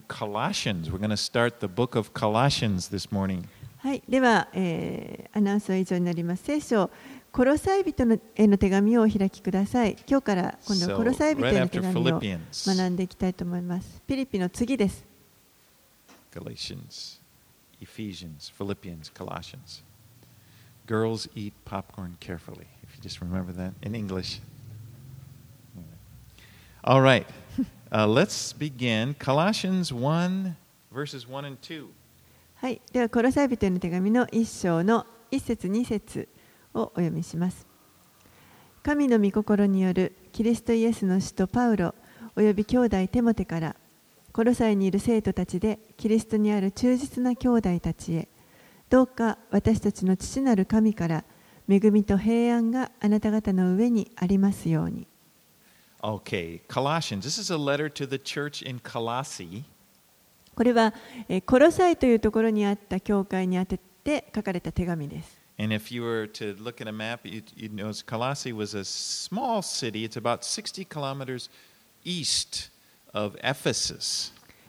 [0.00, 0.90] Colossians.
[0.90, 3.44] We're going to start the book of Colossians this morning.
[3.78, 6.44] はい、では、えーアナウンスは以上になります。
[6.44, 6.90] 聖書、
[7.30, 9.96] コロサイ人のへの手紙をお開きください。
[10.08, 14.02] 今日から今度はコロサイ人への手紙を学んでいきたいと思います。
[14.06, 15.04] ピリピの次です。
[16.32, 17.20] Galatians,
[17.80, 19.82] Ephesians, Philippians, Colossians.
[20.86, 24.40] Girls eat popcorn carefully, if you just remember that in English.
[26.86, 27.26] All right,
[27.94, 29.14] uh, let's begin.
[29.14, 30.56] Colossians 1,
[30.92, 31.86] verses 1 and 2.
[32.56, 36.28] はい、ではコロサイ人への手紙の一章の一節二節
[36.74, 37.66] をお読みします。
[38.82, 41.94] 神の御心によるキリストイエスの使徒パウロ
[42.36, 43.76] および兄弟テモテから
[44.32, 48.28] コロサイにいる生徒たちでキリストにある忠実な兄弟たちへ
[48.90, 51.24] どうか私たちの父なる神から
[51.66, 55.06] 恵みと平安があなた方の上にありますように。
[56.04, 57.24] Okay, Colossians.
[57.24, 59.64] This is a letter to the church in Colossae.
[60.54, 60.92] これは
[61.46, 65.40] コロサイというところにあった教会にあてて書かれた手紙です。
[65.56, 65.80] Map,
[67.24, 67.70] you, you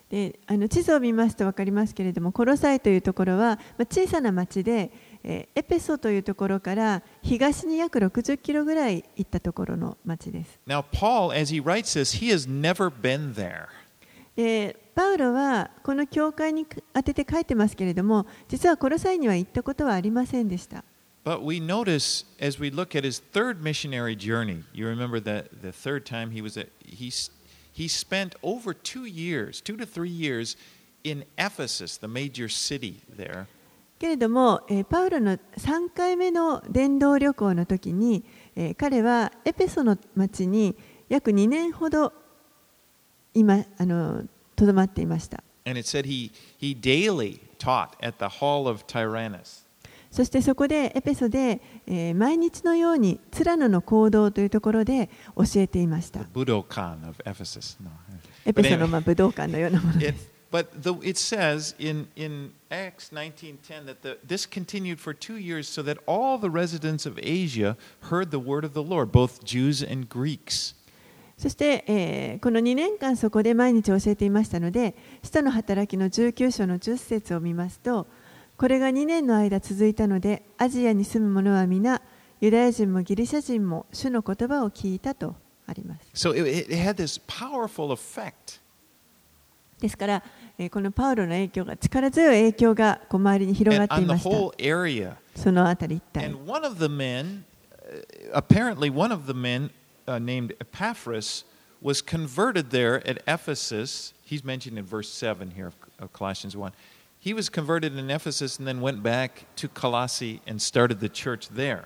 [0.10, 4.90] であの地図を見ますと分かりますけれども、コロサイというところは小さな町で、
[5.28, 10.60] えーエペソというところから東に約60キロぐらい行ったところの町です。
[10.68, 13.68] Now, Paul, as he writes this, he has never been there.
[14.36, 20.84] でパウロはこの教会に当てて書いてますけれども実はコロサイには行ったことはありませんでした。
[21.26, 26.06] But we notice as we look at his third missionary journey, you remember that the third
[26.06, 27.12] time he was at, he,
[27.74, 30.56] he spent over two years, two to three years
[31.04, 33.48] in Ephesus, the major city there.
[34.00, 35.40] けれども、えーパウロの3
[35.96, 38.24] 回目の伝道旅行の時に、
[38.56, 40.76] えー彼はエペソの町に
[41.10, 42.14] 約2年ほど
[43.34, 44.24] 今あの
[44.56, 45.44] とどまっていました。
[45.68, 49.66] And it said he, he daily taught at the hall of Tyrannus.
[50.12, 56.20] そしてそこでエペソで、えー毎日のようにツラノの行動というところで教えていました。
[56.20, 57.78] the Budokan of Ephesus.
[57.84, 57.90] No.
[58.46, 60.35] エペソのまあ武道館のようなものです。
[60.56, 65.82] But the, it says in, in Acts 19.10 that the, this continued for two years so
[65.82, 70.08] that all the residents of Asia heard the word of the Lord, both Jews and
[70.08, 70.74] Greeks.
[71.38, 78.08] そして、えーこの2年間そこで毎日教えていましたので、使徒の働きの19章の10節を見ますと、
[78.56, 82.02] これが2年の間続いたので、アジアに住む者は皆、
[82.40, 85.36] ユダヤ人もギリシャ人も主の言葉を聞いたと
[85.68, 86.10] あります。
[86.14, 88.62] So it, it had this powerful effect.
[89.82, 94.30] ですから、えーこのパウロの影響が、力強い影響がこう周りに広がっていました。
[95.36, 96.26] そのあたり一帯。
[96.26, 97.44] And one of the men,
[97.84, 98.02] uh,
[98.34, 99.70] apparently one of the men
[100.08, 101.44] uh, named Epaphras,
[101.82, 104.14] was converted there at Ephesus.
[104.24, 106.72] He's mentioned in verse 7 here of, of Colossians 1.
[107.20, 111.50] He was converted in Ephesus and then went back to Colossae and started the church
[111.50, 111.86] there.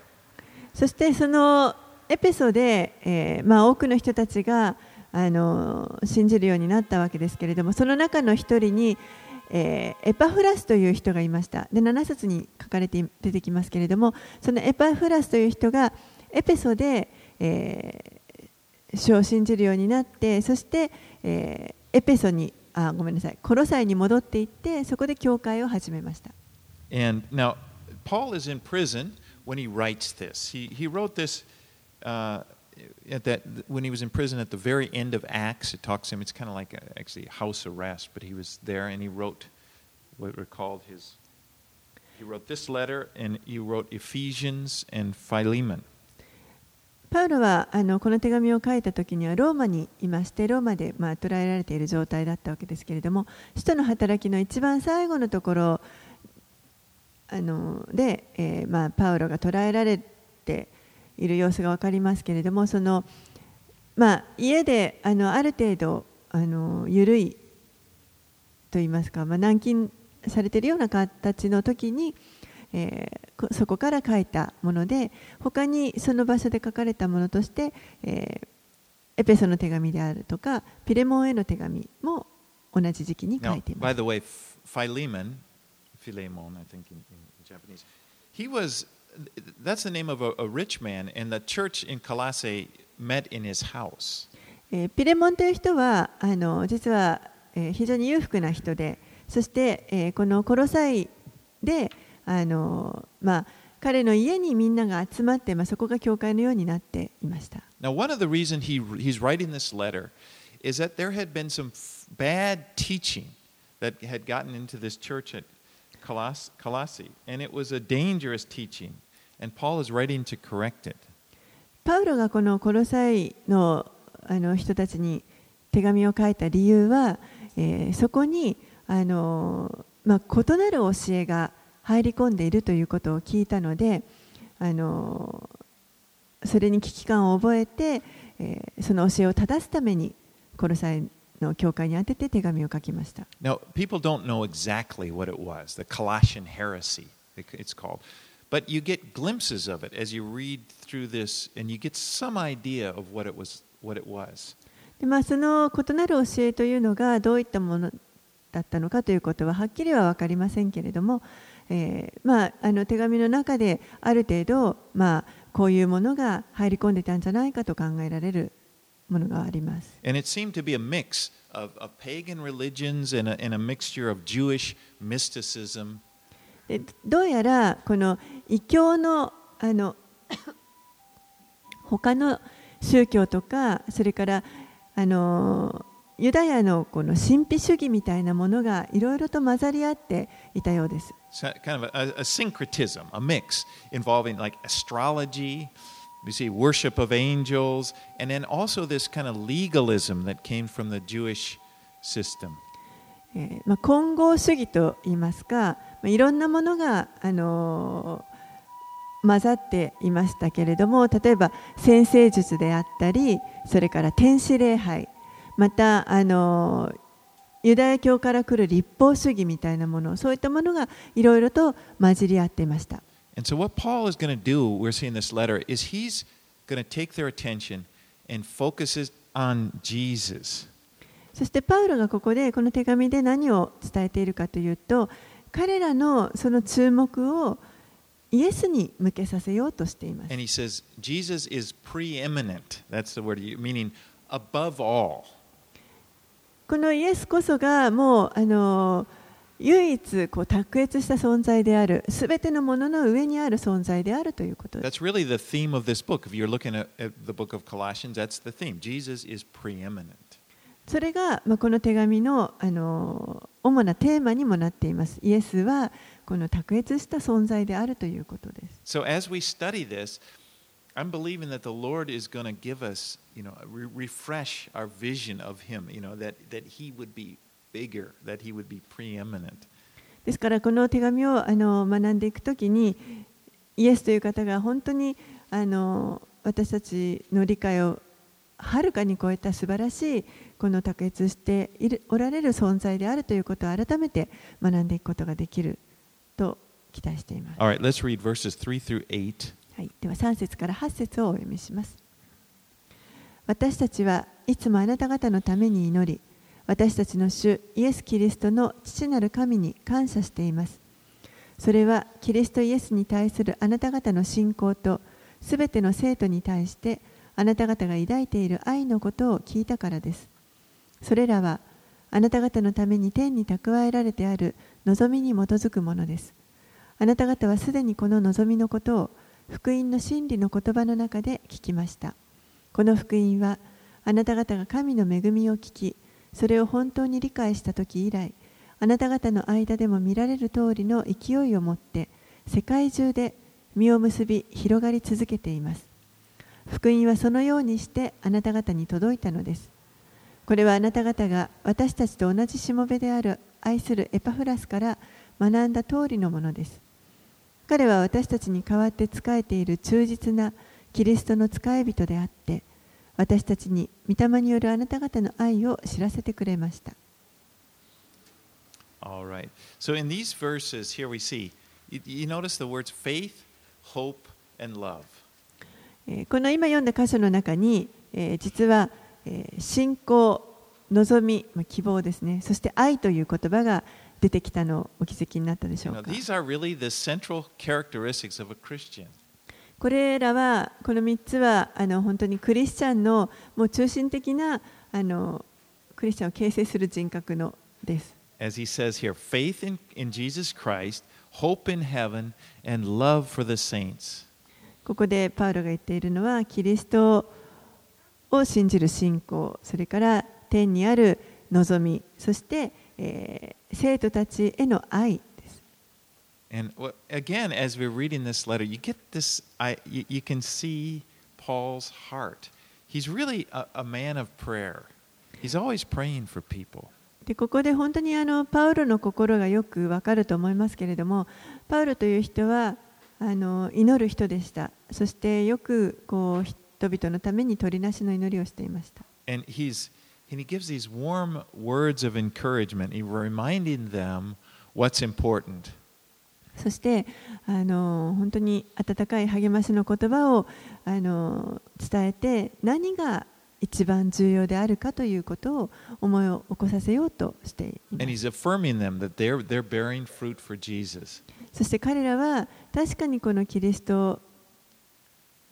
[0.72, 1.74] そしてその
[2.08, 4.76] エペソで、えーまあ、多くの人たちが
[5.12, 8.96] あの信じるようになったわけですけれどもその中の一人に、
[9.50, 15.92] えーエパフラスという人がいましたで7節に書かれて出てきますけれどもそのエパフラスという人が
[16.32, 18.20] エペソで、えー
[18.92, 20.90] 主を信じるようになってそして、
[21.22, 26.30] えーエペソにあごめんなさいコロサイに戻っていってそこで教会を始めました。
[26.92, 27.56] And now,
[28.04, 29.12] Paul is in prison
[29.44, 30.52] when he writes this.
[30.52, 31.44] He, he wrote this
[32.04, 32.42] uh,
[33.10, 35.74] at that, when he was in prison at the very end of Acts.
[35.74, 38.58] It talks to him, it's kind of like a, actually house arrest, but he was
[38.62, 39.46] there and he wrote
[40.18, 41.16] what were called his.
[42.18, 45.84] He wrote this letter and he wrote Ephesians and Philemon.
[47.10, 53.26] パウロはあのこの手紙を書いた時にはローマにいましてローマで、まあ、捕らえられている状態だったわけですけれども
[53.56, 55.80] 使徒の働きの一番最後のところ
[57.26, 59.98] あので、えーまあ、パウロが捕らえられ
[60.44, 60.68] て
[61.20, 63.04] いる様子が分かりますけれどもその、
[63.96, 67.32] まあ、家であのある程度あの緩い
[68.70, 69.92] と言いますか、まあ、軟禁
[70.26, 72.14] されているような形の時に、
[72.72, 75.10] えーこそこから書いたもので
[75.42, 78.48] 他にその場所で書かれたものとして、えー
[79.16, 82.26] エペソの手紙であるとかピレモンへの手紙も
[82.72, 83.96] 同じ時期に書 Now, いていま by す。
[83.96, 85.34] the way, Ph- Philemon,
[86.02, 87.84] Philemon, I think in, in Japanese,
[88.32, 88.86] he was,
[89.62, 92.68] that's the name of a, a rich man, and the church in Colossae
[92.98, 94.28] met in his house.
[94.70, 97.20] ピレモンという人はあの実は
[97.72, 101.08] 非常に裕福な人でそしてこのコロサイ
[101.60, 101.90] で
[102.24, 103.46] あの、まあ、
[103.80, 107.62] 彼の家にみんなが集まって、まあ、そこが教会のようになっていました。
[107.80, 110.10] Now, one of the reasons he, he's writing this letter
[110.62, 111.72] is that there had been some
[112.16, 113.26] bad teaching
[113.80, 115.44] that had gotten into this church at
[121.84, 123.90] パウロがこのコロサイの
[124.22, 125.24] あの人たちに
[125.72, 127.18] 手紙を書いた理由は、
[127.56, 128.56] えーそこに
[128.86, 131.52] あの、まあ、異なる教えが
[131.82, 134.02] 入り込んでいるということを聞いたので
[134.58, 135.48] あの
[136.44, 138.02] それに危機感を覚えて、
[138.38, 140.14] えーその教えを正すために
[140.56, 141.02] コロサイ
[141.40, 143.26] の教会に宛てて手紙を書きました。
[143.42, 148.00] Now, people don't know exactly what it was, the Colossian heresy, it- it's called.
[148.50, 152.38] But you get glimpses of it as you read through this, and you get some
[152.38, 153.64] idea of what it was.
[153.82, 154.56] What it was.
[154.98, 157.90] でまあ、その異なる教えというのがどういったもの
[158.52, 161.22] だったのかということははっきりは分かりませんけれども、
[161.70, 168.52] えーまあ、あの手紙の中である程度、まあ、こういうものが入り込んでたんじゃないかと考えられる
[169.10, 169.98] ものがあります。
[170.04, 174.10] And it seemed to be a mix of, of pagan religions and a, and a mixture
[174.10, 175.98] of Jewish mysticism.
[176.68, 178.18] でどうやらこの
[178.48, 179.96] 異教のあの
[181.84, 182.40] 他の
[182.80, 184.44] 宗教とかそれから
[184.94, 185.84] あの
[186.20, 191.14] ユダヤのこの神秘主義みたいなものがいろいろと混ざり合っていたようです。
[191.64, 195.68] Kind of a, a syncretism, a mix involving like astrology,
[196.24, 200.90] you see, worship of angels, and then also this kind of legalism that came from
[200.90, 201.58] the Jewish
[202.02, 202.56] system.
[203.34, 208.30] えまあ、混合主義といいますか、まあ、いろんなものが、あのー
[209.22, 215.10] 混ざっていましたけれども例えば先生術であったりそれから天使礼拝
[215.58, 217.00] また、あのー
[217.62, 223.02] ユダヤ教から来る立法主義みたいなものそういったものがいろいろと混じり合っていました。
[223.39, 226.23] And so, what Paul is going to do, we're seeing this letter, is he's
[226.67, 227.85] going to take their attention
[228.29, 230.67] and focuses on Jesus.
[231.33, 235.09] そしてパウロがここでこの手紙で何を伝えているかというと
[235.51, 237.57] 彼らのその注目を
[238.31, 240.31] イエスに向けさせようとしています。
[240.31, 242.83] And he says, Jesus is preeminent.
[242.89, 243.91] That's the word, meaning
[244.29, 245.23] above all.
[246.67, 249.05] このイエスこそがもうあの
[249.62, 254.98] 唯一こう卓越した存在である、すべてのものの上にある存在であるということです。
[254.98, 256.26] That's really the theme of this book.
[256.26, 258.80] If you're looking at, at the book of Colossians, that's the theme.
[258.80, 260.16] Jesus is preeminent.
[260.86, 265.20] それが、まあ、この手紙のあの主なテーマにもなっています。
[265.22, 265.92] イエスは
[266.24, 268.98] この卓越した存在であるということです。
[268.98, 270.22] So as we study this,
[270.94, 274.88] I'm believing that the Lord is going to give us, you know, re- refresh our
[274.88, 275.90] vision of Him.
[275.90, 277.36] You know that that He would be
[277.72, 279.68] bigger, that He would be preeminent.
[280.24, 282.96] ですからこの手紙をあの学んでいくときに
[283.76, 285.16] イエスという方が本当に
[285.48, 288.00] あの私たちの理解を
[288.58, 290.24] はるかに超えた素晴らしい
[290.58, 294.28] この卓越しているおられる存在であるということを改めて
[294.62, 295.78] 学んでいくことができる
[296.36, 296.58] と
[296.92, 297.60] 期待しています。
[297.60, 299.54] All right, let's read verses 3 through 8.
[299.76, 301.96] はい、では3節から8節をお読みします。
[303.46, 306.20] 私たちはいつもあなた方のために祈り、
[306.70, 310.80] 私たちの主イエス・キリストの父なる神に感謝しています。
[311.58, 315.00] それはキリストイエスに対するあなた方の信仰と、
[315.40, 317.00] すべての生徒に対して
[317.34, 320.30] あなた方が抱いている愛のことを聞いたからです。
[321.02, 321.58] それらは
[322.12, 326.34] あなた方のために天に蓄えられてある望みに基づくものです。
[327.00, 329.10] あなた方はすでにこの望みのことを
[329.48, 332.14] 福音の真理の言葉の中で聞きました。
[332.72, 333.58] この福音は
[334.04, 335.96] あなた方が神の恵みを聞き、
[336.32, 338.32] それを本当に理解した時以来、
[338.78, 342.08] あなた方の間でも見られる通りの勢いを持って
[342.46, 343.34] 世界中で
[343.76, 345.88] 実を結び広がり続けています。
[346.66, 349.70] 福音はそのようにしてあなた方に届いたのです。
[350.46, 354.98] これはあなた方が私たちと同じしもべである愛するエパフラスから
[355.38, 356.80] 学んだ通りのものです。
[357.66, 360.52] 彼は私たちに代わって仕えている忠実な
[360.92, 362.62] キリストの使い人であって、
[363.20, 366.94] 私たちに御霊によるあなた方の愛を知らせてくれました。
[369.02, 369.50] All right.
[369.78, 371.52] So in these verses, here we see,
[371.90, 373.44] you, notice the words faith,
[373.94, 374.16] hope,
[374.58, 375.02] and love.
[376.08, 378.88] えーこの今読んだ箇所の中に、えー実は、
[379.26, 380.42] えー信仰、
[380.90, 383.84] 望み、まあ希望ですね、そして愛という言葉が
[384.22, 386.10] 出てきたのをお気づきになったでしょ Now, うか。
[386.10, 389.08] these are really the central characteristics of a Christian.
[389.80, 394.60] これらは、この3つはあの本当にクリスチャンのもう中心的な
[394.92, 395.42] あの
[395.96, 398.14] クリスチャンを形成する人格のです。
[398.38, 403.54] As he says here, faith in, in Jesus Christ, hope in heaven, and love for the
[403.54, 404.26] saints.
[404.84, 407.32] ここでパウロが言っているのはキリスト
[408.30, 411.18] を信じる信仰それから天にある
[411.50, 415.20] 望みそして、えー生徒たちへの愛。
[416.51, 421.03] And wh- again, as we're reading this letter, you get this, I, you, you can see
[421.37, 422.49] Paul's heart.
[422.87, 424.83] He's really a, a man of prayer.
[425.41, 426.89] He's always praying for people.
[427.25, 431.25] でここで本当にあのパウロの心がよくわかると思いますけれども
[431.67, 432.77] パウロという人は
[433.17, 439.89] あの祈る人でしたそしてよくこう人々のために取りなしの祈りをしていました And he's,
[440.31, 444.35] and he gives these warm words of encouragement, he reminding them
[444.75, 445.73] what's important.
[446.62, 447.06] そして
[447.46, 450.46] あの本当に温かい励ましの言葉を
[450.84, 453.26] あの伝えて何が
[453.62, 457.98] 一番重要であるかということを思いを起こさせようとしていま
[461.06, 464.20] す.そして彼らは確かにこのキリスト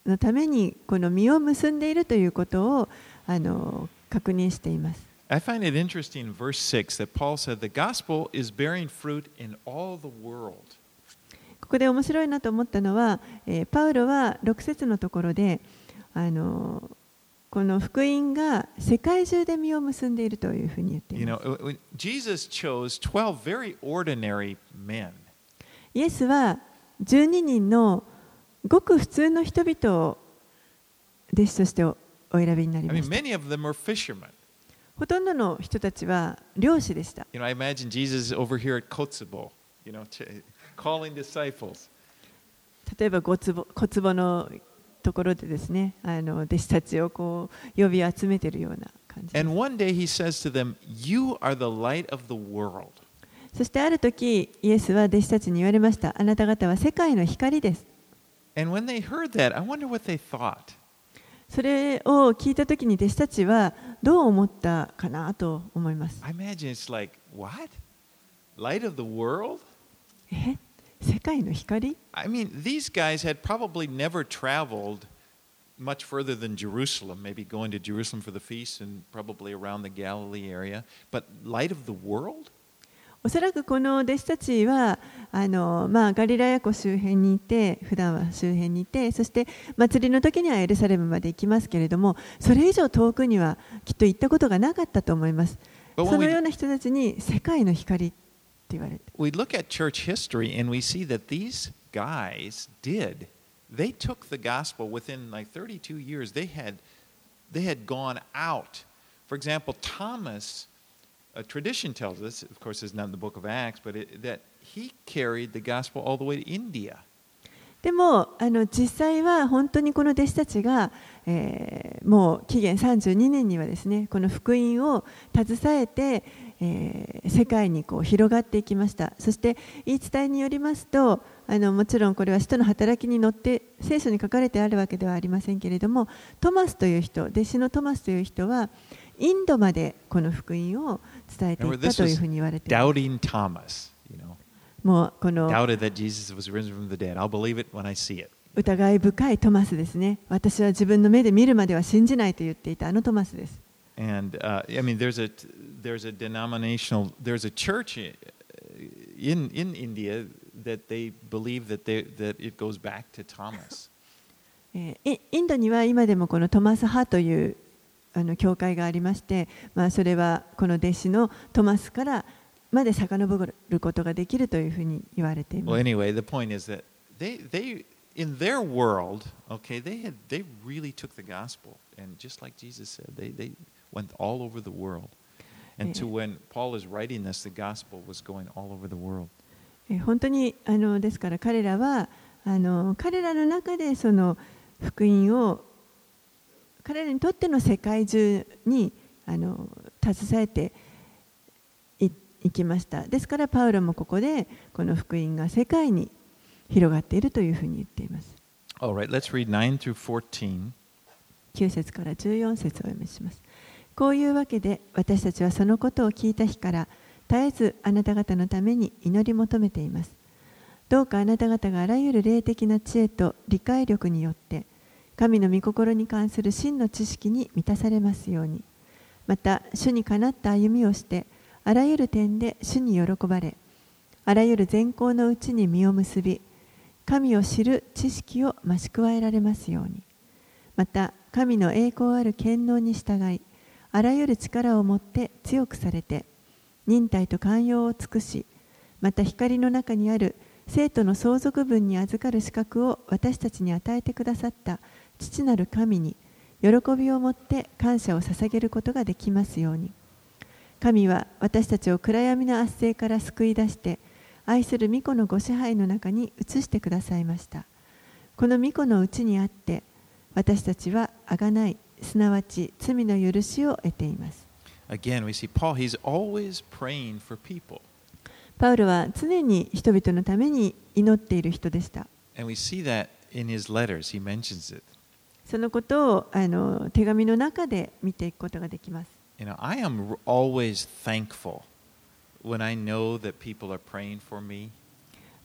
[0.07, 2.89] のためにこの実を結んでいるということを
[3.27, 5.07] あの確認しています。
[5.31, 9.57] I find it interesting in verse 6 that Paul said the gospel is bearing fruit in
[9.67, 10.78] all the world.
[11.69, 13.21] ここで面白いなと思ったのは、
[13.71, 15.61] パウロは6節のところで、
[16.15, 16.91] あの、
[17.51, 21.45] この福音が世界中で実を結んでいるというふうに言っています。
[21.45, 21.51] You
[25.93, 26.59] イエスは
[27.05, 28.03] 12人の
[28.67, 30.17] ごく普通の人々を
[31.35, 31.99] 弟子としてお,
[32.33, 33.15] 選びになりました。
[33.15, 33.29] I mean,
[34.97, 37.27] ほとんどの人たちは漁師でした。
[42.99, 44.51] 例えば5坪5坪の
[45.03, 49.41] ところでですねあの弟子たちをこう呼び集めてるような感じで。
[53.53, 56.15] そしてある時イエスは弟子たちに言われました。
[56.19, 57.85] あなた方は世界の光です。
[61.49, 66.21] それを聞いたときに弟子たちはどう思ったかなと思います。
[66.23, 66.35] I
[70.31, 70.59] え？
[71.01, 75.07] 世界の光 I mean, these guys had probably never traveled
[75.79, 79.91] much further than Jerusalem, maybe going to Jerusalem for the feast and probably around the
[79.91, 80.85] Galilee area.
[81.11, 82.51] But light of the world?
[83.25, 84.99] おそらくこの弟子たちは
[85.33, 95.59] あの、まあ、ガリラヤ湖周辺にいて普段は周辺にいてそして祭りの時にはエルサレムまで行きますけれどもそれ以上遠くにはきっと行ったことがなかったと思います
[95.97, 98.17] そのような人たちに世界の光って
[98.71, 103.28] 言われて we look at church history and we see that these guys did.
[103.70, 106.32] They took the gospel within like 32 years.
[106.32, 106.80] They had,
[107.52, 108.84] they had gone out.
[109.28, 110.68] For example, Thomas,
[111.36, 114.22] a tradition tells us, of course, it's not in the book of Acts, but it,
[114.22, 117.00] that he carried the gospel all the way to India.
[117.82, 120.90] でもあの実際は本当にこの弟子たちが、
[121.26, 126.24] えーもう紀元32年にはですねこの福音を携えて、
[126.61, 136.09] えー世界にこう広がっていきましたそして言い伝えによりますとあのもちろんこれは使徒の働きに載って聖書に書かれてあるわけではありませんけれども
[136.41, 138.71] トマスという人弟子のトマスという人は
[139.19, 141.01] インドまでこの福音を
[141.39, 142.83] 伝えていったというふうに言われています
[144.83, 145.49] もうこの.
[148.55, 150.19] 疑い深いトマスですね。
[150.29, 153.61] 私は自分の目で見るまでは信じないと言っていたあのトマスです。
[153.98, 155.30] And uh, I mean, there's a
[155.82, 158.14] there's a denominational there's a church i-
[159.20, 160.26] in in India
[160.64, 163.90] that they believe that they that it goes back to Thomas.
[164.74, 167.56] えーイインドには今でもこのトマス派という
[168.16, 172.26] あの教会がありまして、まあ、それはこの弟子のトマスから
[172.72, 175.82] まで遡ることができるというふうに言われていま Well, す。
[175.84, 176.84] anyway, the point is that
[177.20, 182.42] they they in their world, okay, they had they really took the gospel and just
[182.44, 183.52] like Jesus said, they they
[183.93, 185.09] went all over the world.
[189.89, 192.09] え本当にあのですから彼らは
[192.45, 194.37] あの彼らの中でその
[194.83, 195.65] 福音を
[196.83, 198.93] 彼らにとっての世界中に
[199.27, 199.69] あの
[200.03, 200.73] 携えて
[202.01, 202.11] い,
[202.43, 203.03] いきました。
[203.07, 206.11] ですからパウロもここでこの福音が世界に
[206.71, 208.35] 広がっているというふうに言っています。
[211.55, 213.43] 9節から14節をお読みします。
[213.99, 216.87] こういうわけで私たちはそのことを聞いた日から
[217.29, 220.15] 絶えずあなた方のために祈り求めています。
[220.89, 224.67] どうかあなた方があらゆる霊的な知恵と理解力によって
[225.17, 228.63] 神の御心に関する真の知識に満たされますように。
[229.27, 231.27] また主にかなった歩みをして
[231.65, 233.57] あらゆる点で主に喜ばれ
[234.25, 236.41] あらゆる善行のうちに実を結び
[237.05, 240.05] 神を知る知識を増し加えられますように。
[240.77, 243.41] また神の栄光ある権能に従い
[243.91, 246.27] あらゆる力を持って強くされて
[246.87, 248.47] 忍耐と寛容を尽くし
[249.01, 254.81] また光の中にある生徒の相続分に預かる資格を私たちに与えてくださった
[255.19, 256.17] 父なる神に
[256.61, 259.93] 喜びを持って感謝を捧げることができますように。
[260.81, 263.99] 神は私たちを暗闇の圧政から救い出して
[264.47, 267.67] 愛する御子のご支配の中に移してくださいました。
[268.37, 269.83] この御子のうちにあって
[270.35, 271.77] 私たちはあがない。
[272.03, 274.47] すなわち罪の許しを得ています。
[278.59, 282.07] パウルは常に人々のために祈っている人でした。
[285.45, 289.11] そのことをあの手紙の中で見ていくことができます。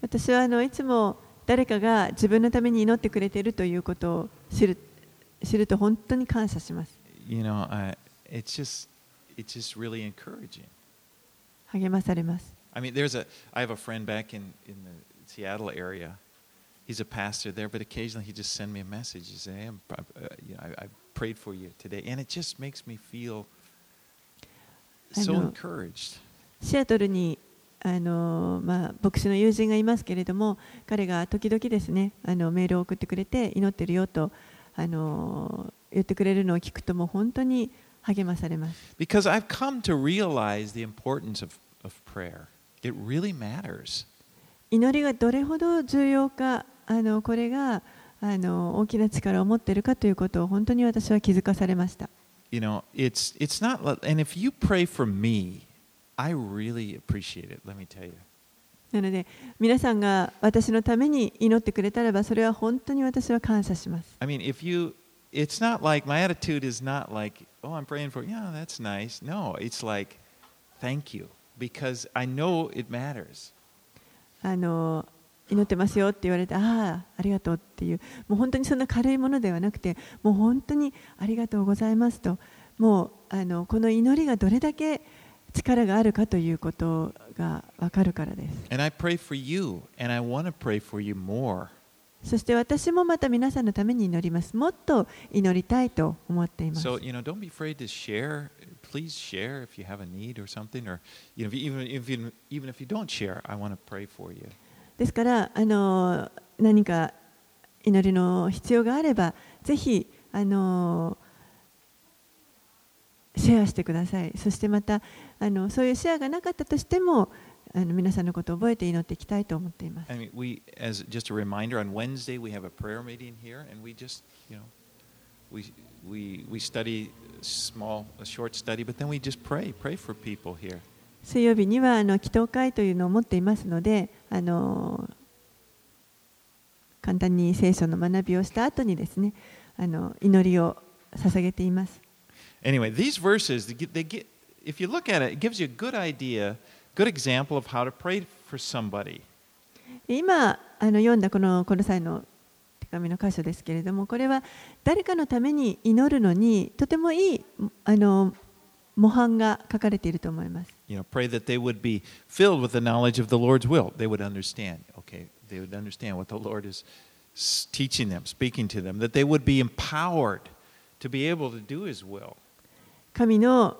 [0.01, 4.77] 私はあのいつも誰かが自分のために祈ってくれているということを知る。
[5.43, 7.95] 知ると本当に感謝します You know, I,
[8.29, 8.89] it's just
[9.37, 10.65] it's just really encouraging.
[11.67, 14.91] 励まされます I mean, there's a I have a friend back in in the
[15.27, 16.17] Seattle area.
[16.87, 19.29] He's a pastor there, but occasionally he just send me a message.
[19.29, 22.27] He say, "Hey, I'm, uh, you know, I, I prayed for you today," and it
[22.27, 23.45] just makes me feel
[25.13, 26.19] so encouraged.
[26.61, 27.37] シアトルに
[27.81, 30.57] あの、まあ、牧師の友人がいますけれども
[30.87, 34.31] 彼が時々ですねあのメールを送ってくれて祈ってるよと
[34.75, 42.47] あの言ってくれるのを聞くともう本当に励まされます Because I've come to realize the importance of, of prayer.
[42.81, 44.05] It really matters.
[44.71, 47.83] 祈りがどれほど重要かあのこれが
[48.21, 52.09] あの大きな力を持っているかということを本当に私は気づかされました
[52.51, 53.81] You know, it's it's not.
[54.07, 55.65] And if you pray for me,
[56.17, 57.61] I really appreciate it.
[57.65, 58.13] Let me tell you.
[58.93, 59.25] なので
[59.59, 64.93] 皆さんが私のために祈ってくれたらばそれは本当に私は感謝します I mean, if you,
[65.33, 69.25] it's not like my attitude is not like, oh, I'm praying for, yeah, that's nice.
[69.25, 70.19] No, it's like,
[70.79, 73.51] thank you, because I know it matters.
[74.43, 75.05] あの
[75.49, 82.37] 祈ってますよって言われてああありがとうっていうもう本当にそんな軽いものではなくてもう本当にありがとうございますと
[82.77, 85.01] もうあのこの祈りがどれだけ
[85.53, 91.67] 力があるかということがわかるからです And I pray for you, and I want to pray for you more.
[92.23, 98.49] そして私もまた皆さんのために祈りますもっと祈りたいと思っています So, you know, don't be afraid to share.
[98.81, 101.01] Please share if you have a need or something, or
[101.35, 104.33] you know, even if you, even if you don't share, I want to pray for
[104.33, 104.47] you.
[104.97, 107.13] ですからあの何か
[107.83, 111.17] 祈りの必要があればぜひあの
[113.43, 115.01] シェアしてくださいそしてまた
[115.39, 117.29] あのそういうシェアがなかったとしても
[117.75, 123.65] あの皆さんのことを覚えて祈っていきたいと思っています I mean, we, as just a reminder, on Wednesday we have a prayer meeting here,
[123.71, 124.63] and we just, you know,
[125.51, 125.73] we
[126.07, 127.09] we we study
[127.41, 130.79] small, a short study, but then we just pray, pray for people here.
[131.23, 135.09] 水曜日にはあの祈祷会というのを持っていますのであの
[137.01, 139.33] 簡単に聖書の学びをした後にですね
[139.77, 140.77] あの祈りを
[141.15, 142.02] 捧げています
[142.64, 144.26] Anyway, these verses, they get, they get,
[144.64, 146.56] if you look at it, it gives you a good idea,
[146.94, 149.20] good example of how to pray for somebody.
[150.06, 152.24] 今あの読んだこのこの際の
[152.80, 154.42] 手紙の箇所ですけれどもこれは
[154.82, 157.44] 誰かのために祈るのにとてもいい
[157.84, 158.32] あの
[158.96, 163.92] 模範が書かれていると思います You know, pray that they would be filled with the knowledge of the Lord's will.
[163.98, 164.78] They would understand.
[164.98, 166.82] Okay, they would understand what the Lord is
[167.36, 168.98] s- teaching them, speaking to them.
[168.98, 170.48] That they would be empowered
[171.00, 172.38] to be able to do His will.
[173.13, 173.77] 神の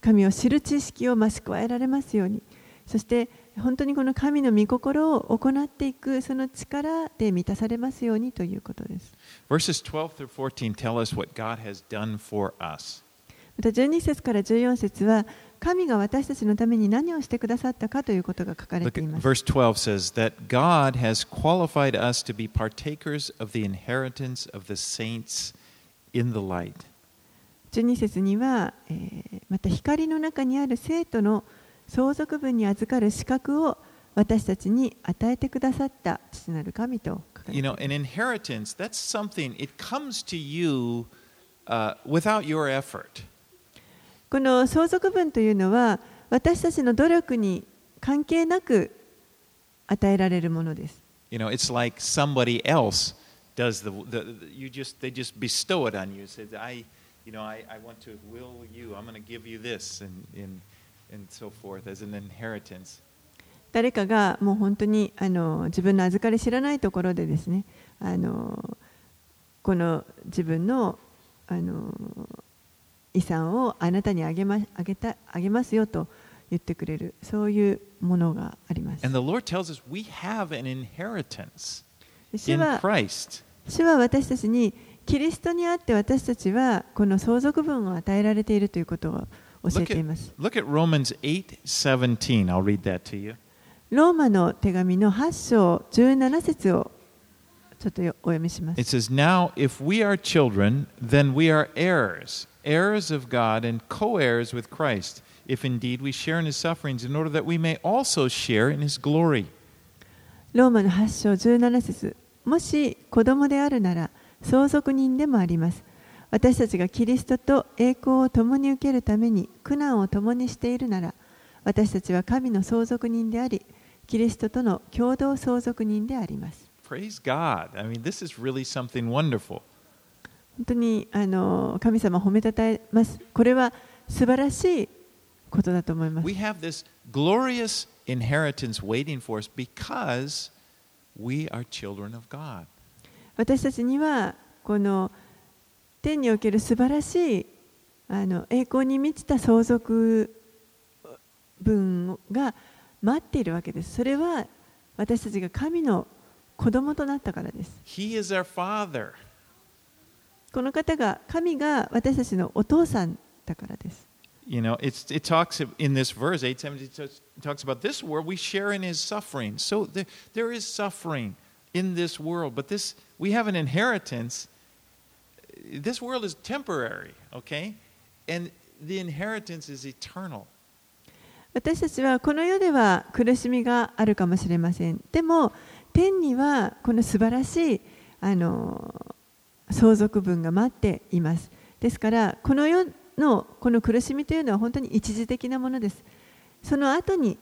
[0.00, 2.42] 神を知る知識を増し加えられますように
[2.86, 9.12] そして本当にこの神の御心を行っていくその力で満たされますようにということです
[9.48, 13.04] Verses 12 through 14 tell us what God has done for us.
[13.56, 15.26] また12節から14節は
[15.60, 24.66] 神が私たちのために何をしてくださったかということが書かれています verse 12 says that God has qualified us to be partakers of the inheritance of
[24.66, 25.54] the saints
[26.14, 26.91] in the light.
[27.72, 31.44] 12節には、えーまた光の中にある生徒の
[31.86, 33.76] 相続分に預かる資格を
[34.14, 41.04] 私たちに与えてくださった父なる神と書かれて You い know, ます an inheritance, that's something, it comes to you
[41.66, 43.24] uh, without your effort.
[44.30, 47.66] この相続分というのは私たちの努力に
[48.00, 48.90] 関係なく
[49.86, 51.02] 与えられるものです。
[51.30, 53.14] You know, it's like somebody else
[53.54, 56.26] does the, the, the you just, they just bestow it on you.
[56.26, 56.86] Say, I,
[57.24, 60.26] you know, I, I want to will you, I'm going to give you this, and,
[60.36, 60.60] and,
[61.12, 63.02] and so forth, as an inheritance.
[63.72, 67.64] 誰かがもう本当にあの自分の預かり知らないところでですね
[68.00, 68.76] あの
[69.62, 70.98] この自分の
[71.46, 71.90] あの
[73.14, 76.06] 遺産をあなたにあげまあげたあげますよと
[76.50, 79.06] 言ってくれるそういうものがあります。
[79.06, 81.82] And the Lord tells us we have an inheritance
[82.36, 83.42] 主 in は Christ.
[83.68, 84.74] 主は私たちに
[85.06, 90.32] キリストにあって私たちはこの相続分を与えられているということを教え Look てい at, ます。
[90.38, 92.46] look at Romans 8:17.
[92.46, 93.34] I'll read that to you.
[93.90, 96.90] ローマの手紙の8章17節を
[97.78, 98.88] ちょっとお読みします It。
[98.88, 104.54] says, Now, if we are children, then we are heirs, heirs of God and co heirs
[104.54, 108.28] with Christ, if indeed we share in his sufferings, in order that we may also
[108.28, 109.46] share in his glory.
[110.54, 114.10] ローマの8章17節もし子供であるなら
[114.42, 115.84] 相続人でもあります。
[116.30, 121.14] 私たちがキリストと栄光を共に受けるために苦難を共にしているなら
[121.62, 123.66] 私たちは神の相続人であり
[124.06, 126.70] キリストとの共同相続人であります。
[126.88, 127.78] Praise God.
[127.78, 129.60] I mean, this is really something wonderful.
[130.56, 133.18] 本当にあの神様を褒めたたえます。
[133.32, 133.72] これは
[134.08, 134.88] 素晴らしい
[135.50, 136.34] ことだと思います We。
[136.34, 140.50] have this glorious inheritance waiting for us because
[141.14, 142.66] we are children of God.
[143.36, 145.10] 私たちにはこの
[146.00, 147.46] 天における素晴らしい
[148.08, 150.42] あの栄光に満ちた相続
[151.60, 152.54] 分が
[153.00, 153.94] 待っているわけです。
[153.94, 154.46] それは
[154.96, 156.06] 私たちが神の
[156.56, 157.80] 子供となったからです。
[157.84, 159.12] He is our Father.
[160.52, 164.06] この方が神が私たちのお父さんだからです。
[164.46, 168.72] You know, it's, it talks in this verse, 870, it talks about this world, we share
[168.72, 169.56] in his suffering.
[169.56, 171.36] So there, there is suffering
[171.74, 174.48] in this world, but this, we have an inheritance.
[175.72, 177.74] This world is temporary, okay?
[178.28, 180.46] And the inheritance is eternal.
[181.54, 185.04] 私たちはこの世では苦しみがあるかもしれません。
[185.12, 185.52] でも
[185.92, 187.80] 天にはこの素晴らしい
[188.22, 189.14] あの
[189.70, 191.50] 相続分が待っています。
[191.78, 192.86] ですからこの世
[193.18, 196.02] のこの苦しみというのは本当に一時的なものです。
[196.62, 197.36] その後に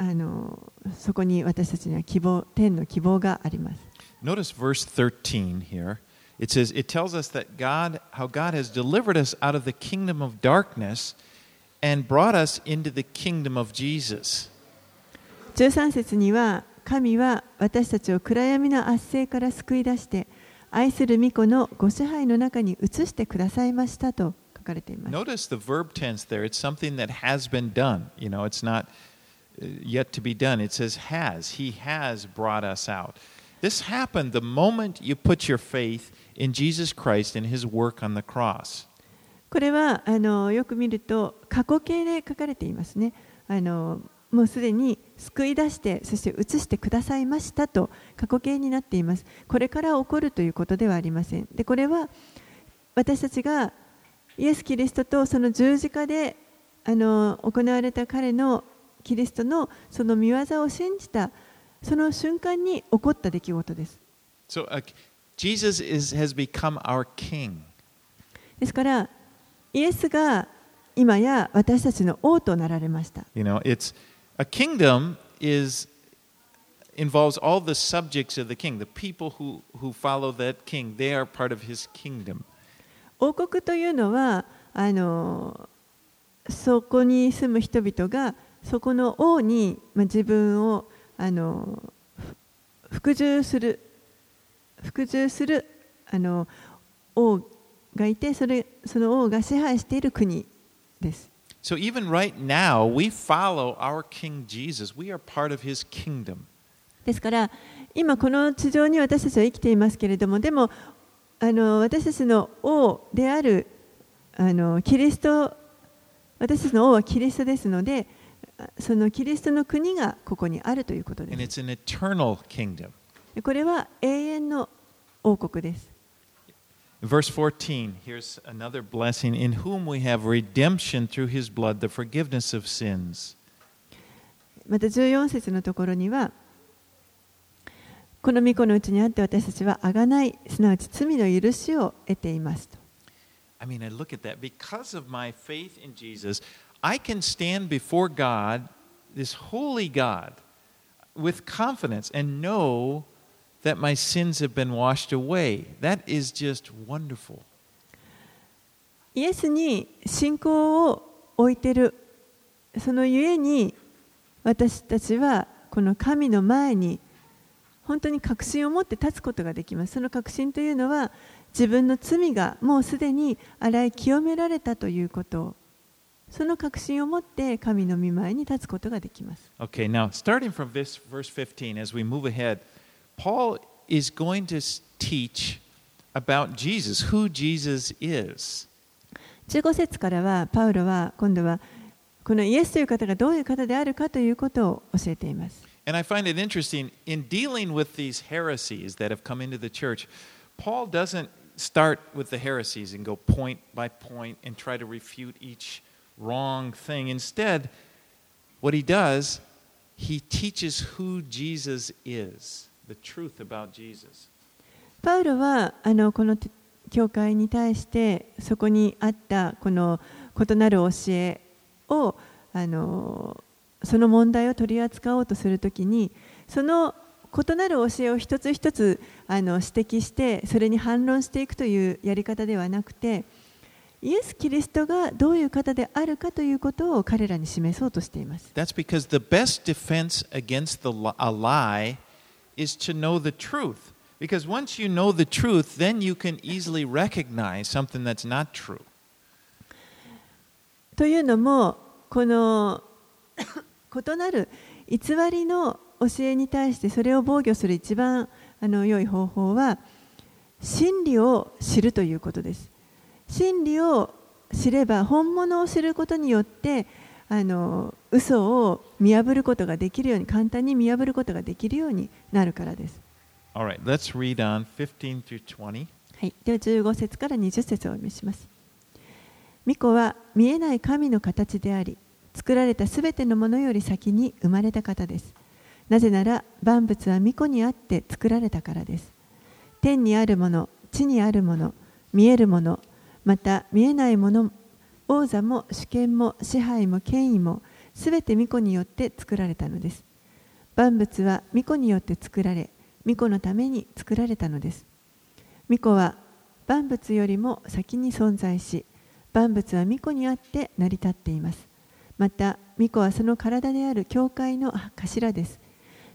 [0.00, 3.80] あのそこに私たちには希望天の希望があります。
[4.22, 5.98] Notice verse 13 here.
[6.38, 9.72] It says, it tells us that God, how God has delivered us out of the
[9.72, 11.16] kingdom of darkness
[11.82, 14.50] and brought us into the kingdom of Jesus.
[15.56, 20.28] 13節には神は私たちを暗闇の圧政から救い出して
[20.70, 25.16] 愛する御子のご支配の中に移してくださいましたと書かれています。
[25.16, 26.44] Notice the verb tense there.
[26.44, 28.10] It's something that has been done.
[28.16, 28.86] You know, it's not uh,
[29.60, 30.60] yet to be done.
[30.60, 31.52] It says has.
[31.58, 33.16] He has brought us out.
[33.60, 38.14] This happened the moment you put your faith in Jesus Christ and his work on
[38.14, 38.86] the cross.
[39.50, 43.12] これはあのよく見ると過去形で書かれていますね。
[43.48, 49.24] あのもうすでに救い出してそして移してくださいましたと過去形になっています。
[49.48, 51.48] これから起こるということではありません。
[51.52, 52.10] でこれは
[52.94, 53.72] 私たちが
[54.36, 56.36] イエス・キリストとその十字架で
[56.84, 58.64] あの行われた彼の
[59.08, 61.30] キリストのその見業を信じた
[61.82, 63.98] その瞬間に起こった出来事です。
[64.50, 64.84] So uh,
[65.38, 67.60] Jesus is, has become our king.
[68.58, 69.08] ですから
[69.72, 70.46] イエスが
[70.94, 73.24] 今や私たちの王となられました。
[73.34, 73.94] You know, it's
[74.36, 75.88] a kingdom is
[76.98, 80.96] involves all the subjects of the king, the people who, who follow that king.
[80.98, 82.44] They are part of his kingdom.
[83.18, 84.44] 王国というのは
[84.74, 85.66] あの
[86.50, 88.34] そこに住む人々が
[88.68, 91.82] そこの王に、まあ、自分をあの
[92.90, 93.80] ふ服従する
[94.82, 95.64] 服従する
[96.06, 96.46] あの
[97.16, 97.40] 王
[97.96, 100.46] がいてそれその王が支配している国
[101.00, 101.30] です。
[101.62, 104.94] So even right now, we follow our King Jesus.
[104.96, 106.44] We are part of his kingdom.
[107.06, 107.50] ですから
[107.94, 110.70] 今この地上に私たちは生きていますけれどもでも
[111.40, 113.66] あの私たちの王である
[114.36, 115.56] あのキリスト
[116.38, 118.06] 私たちの王はキリストですので
[118.78, 121.36] そのキリストの国がここにあるということです.
[123.42, 124.68] これは永遠の
[125.22, 125.88] 王国です
[127.00, 132.56] Verse 14, here's another blessing in whom we have redemption through his blood, the forgiveness
[132.56, 133.36] of sins.
[134.66, 136.32] また14節のところには
[138.20, 142.76] この御子のうちにあって私たちは贖いすなわち罪の許しを得ていますと
[143.60, 144.40] I mean, I look at that.
[144.40, 146.40] Because of my faith in Jesus,
[146.82, 148.68] I can stand before God,
[149.14, 150.34] this holy God,
[151.14, 153.04] with confidence and know
[153.62, 155.66] that my sins have been washed away.
[155.80, 157.42] That is just wonderful.
[159.14, 161.02] イエスに信仰を
[161.36, 161.94] 置いている
[162.76, 163.74] そのゆえに
[164.44, 167.00] 私たちはこの神の前に
[167.82, 171.10] 本当に確信を持って立つことができますその確信というのは
[171.52, 175.56] 自分の罪がもうすでに洗い清められたということ
[176.30, 179.50] その確信を持って神の御前に立つことができます。
[179.58, 182.58] Okay, now starting from this verse 15, as we move ahead,
[183.16, 184.60] Paul is going to
[184.98, 185.60] teach
[186.14, 188.68] about Jesus, who Jesus is.
[189.48, 191.60] 15節からはパウロは今度は
[192.22, 195.66] このイエスという方がどういう方であるかということを教えています。
[195.86, 200.06] And I find it interesting in dealing with these heresies that have come into the church,
[200.58, 205.34] Paul doesn't start with the heresies and go point by point and try to refute
[205.40, 205.82] each
[206.18, 207.08] wrong thing.
[207.08, 207.68] Instead,
[208.60, 209.40] what he does,
[209.96, 214.28] he teaches who Jesus is, the truth about Jesus.
[215.00, 216.36] パウロはあのこの
[216.90, 220.00] 教会に対してそこにあったこの
[220.36, 221.40] 異なる教え
[221.88, 222.16] を
[222.52, 223.42] あの
[223.84, 226.10] その問題を取り扱おうとするときに
[226.48, 226.94] その
[227.32, 233.24] 異なる教えを一つ一つあの指摘してそれに反論していくというやり方ではなくて
[234.00, 238.52] イエス・キリストがどういう方であるかということを彼らに示そうとしています。
[238.54, 241.98] That's because the best defense against the, a lie
[242.56, 243.92] is to know the truth.
[244.20, 248.80] Because once you know the truth, then you can easily recognize something that's not true.
[250.94, 251.76] というのも、
[252.08, 252.82] この
[253.36, 254.48] 異なる
[254.88, 254.98] 偽
[255.30, 258.28] りの教えに対してそれを防御する一番
[258.60, 259.78] あの良い方法は
[260.60, 262.70] 真理を知るということです。
[263.28, 264.14] 真理を
[264.52, 266.86] 知れば本物を知ることによって
[267.28, 273.00] あの嘘を見破ることができるように簡単に見破ることができるようになるからです。
[273.54, 273.80] Right.
[276.20, 278.48] はい、では15節から20節をお読みします。
[279.66, 281.98] 巫女は見えない神の形であり、
[282.34, 285.34] 作られたすべてのものより先に生まれた方です。
[285.88, 289.12] なぜなら万物は巫女にあって作られたからです。
[289.80, 291.74] 天にあるもの、地にあるもの、
[292.12, 292.80] 見えるもの、
[293.28, 294.50] また見えないもの
[295.06, 297.60] 王座も主権も支配も権威も
[297.92, 300.02] すべて巫女によって作られたのです。
[300.76, 302.70] 万物は巫女によって作られ
[303.04, 304.86] 巫女のために作られたのです。
[305.68, 306.16] 巫女は
[306.66, 308.86] 万物よりも先に存在し
[309.34, 311.68] 万物は巫女にあって成り立っています。
[312.16, 315.60] また巫女はその体である教会の頭です。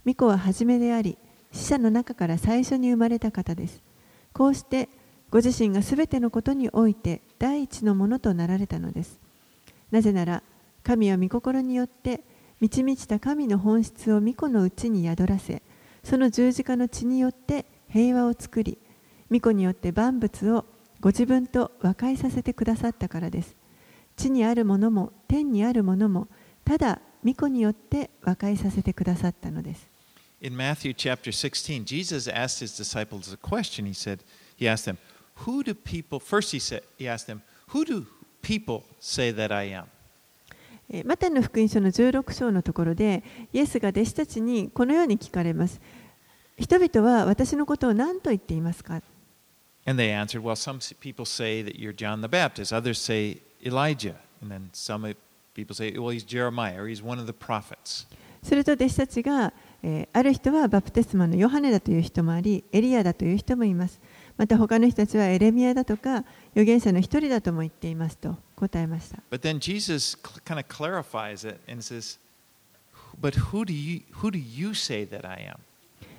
[0.04, 1.20] 巫女は初めであり
[1.52, 3.84] 死者の中から最初に生まれた方です。
[4.34, 4.90] こうして
[5.34, 9.20] ご自身がすべてのことにおいて第一のものとなられたのです。
[9.90, 10.44] なぜなら、
[10.84, 12.22] 神は御心によって
[12.62, 15.64] 満ち満ちた神の本質を御子のうちに宿らせ、
[16.04, 18.78] その十字架の血によって平和を作り、
[19.32, 20.66] 御子によって万物を
[21.00, 23.56] ご自分と和解させてくださったからです。
[24.16, 26.28] 地にあるものも天にあるものも、
[26.64, 29.90] ただ御子によって和解させてくださったのです。
[30.42, 33.88] In Matthew chapter 16, Jesus asked his disciples a question.
[33.88, 34.20] He said,
[34.58, 34.98] He asked them,
[35.46, 38.06] Who do people, first he, said, he asked them, Who do
[38.42, 39.86] people say that I am?
[41.06, 45.82] マタイの福音書の16章のところで、イエスが弟子たちにこのように聞かれます。
[46.58, 49.02] 人々は私のことを何と言っていますか
[49.86, 54.16] And they answered, Well, some people say that you're John the Baptist, others say Elijah,
[54.42, 55.16] and then some
[55.54, 58.06] people say, Well, he's Jeremiah, or he's one of the prophets.
[58.44, 64.00] すると弟子たちが、えー、ある人はバプテスマのヨハネだという人もあり、エリアだという人もいます。
[64.38, 69.18] また他の人たちはエレミアだとか預言者の一人だとも言っていますと答えました。
[69.30, 72.20] But then Jesus kind of clarifies it and says,
[73.20, 75.58] But who do you, who do you say that I am?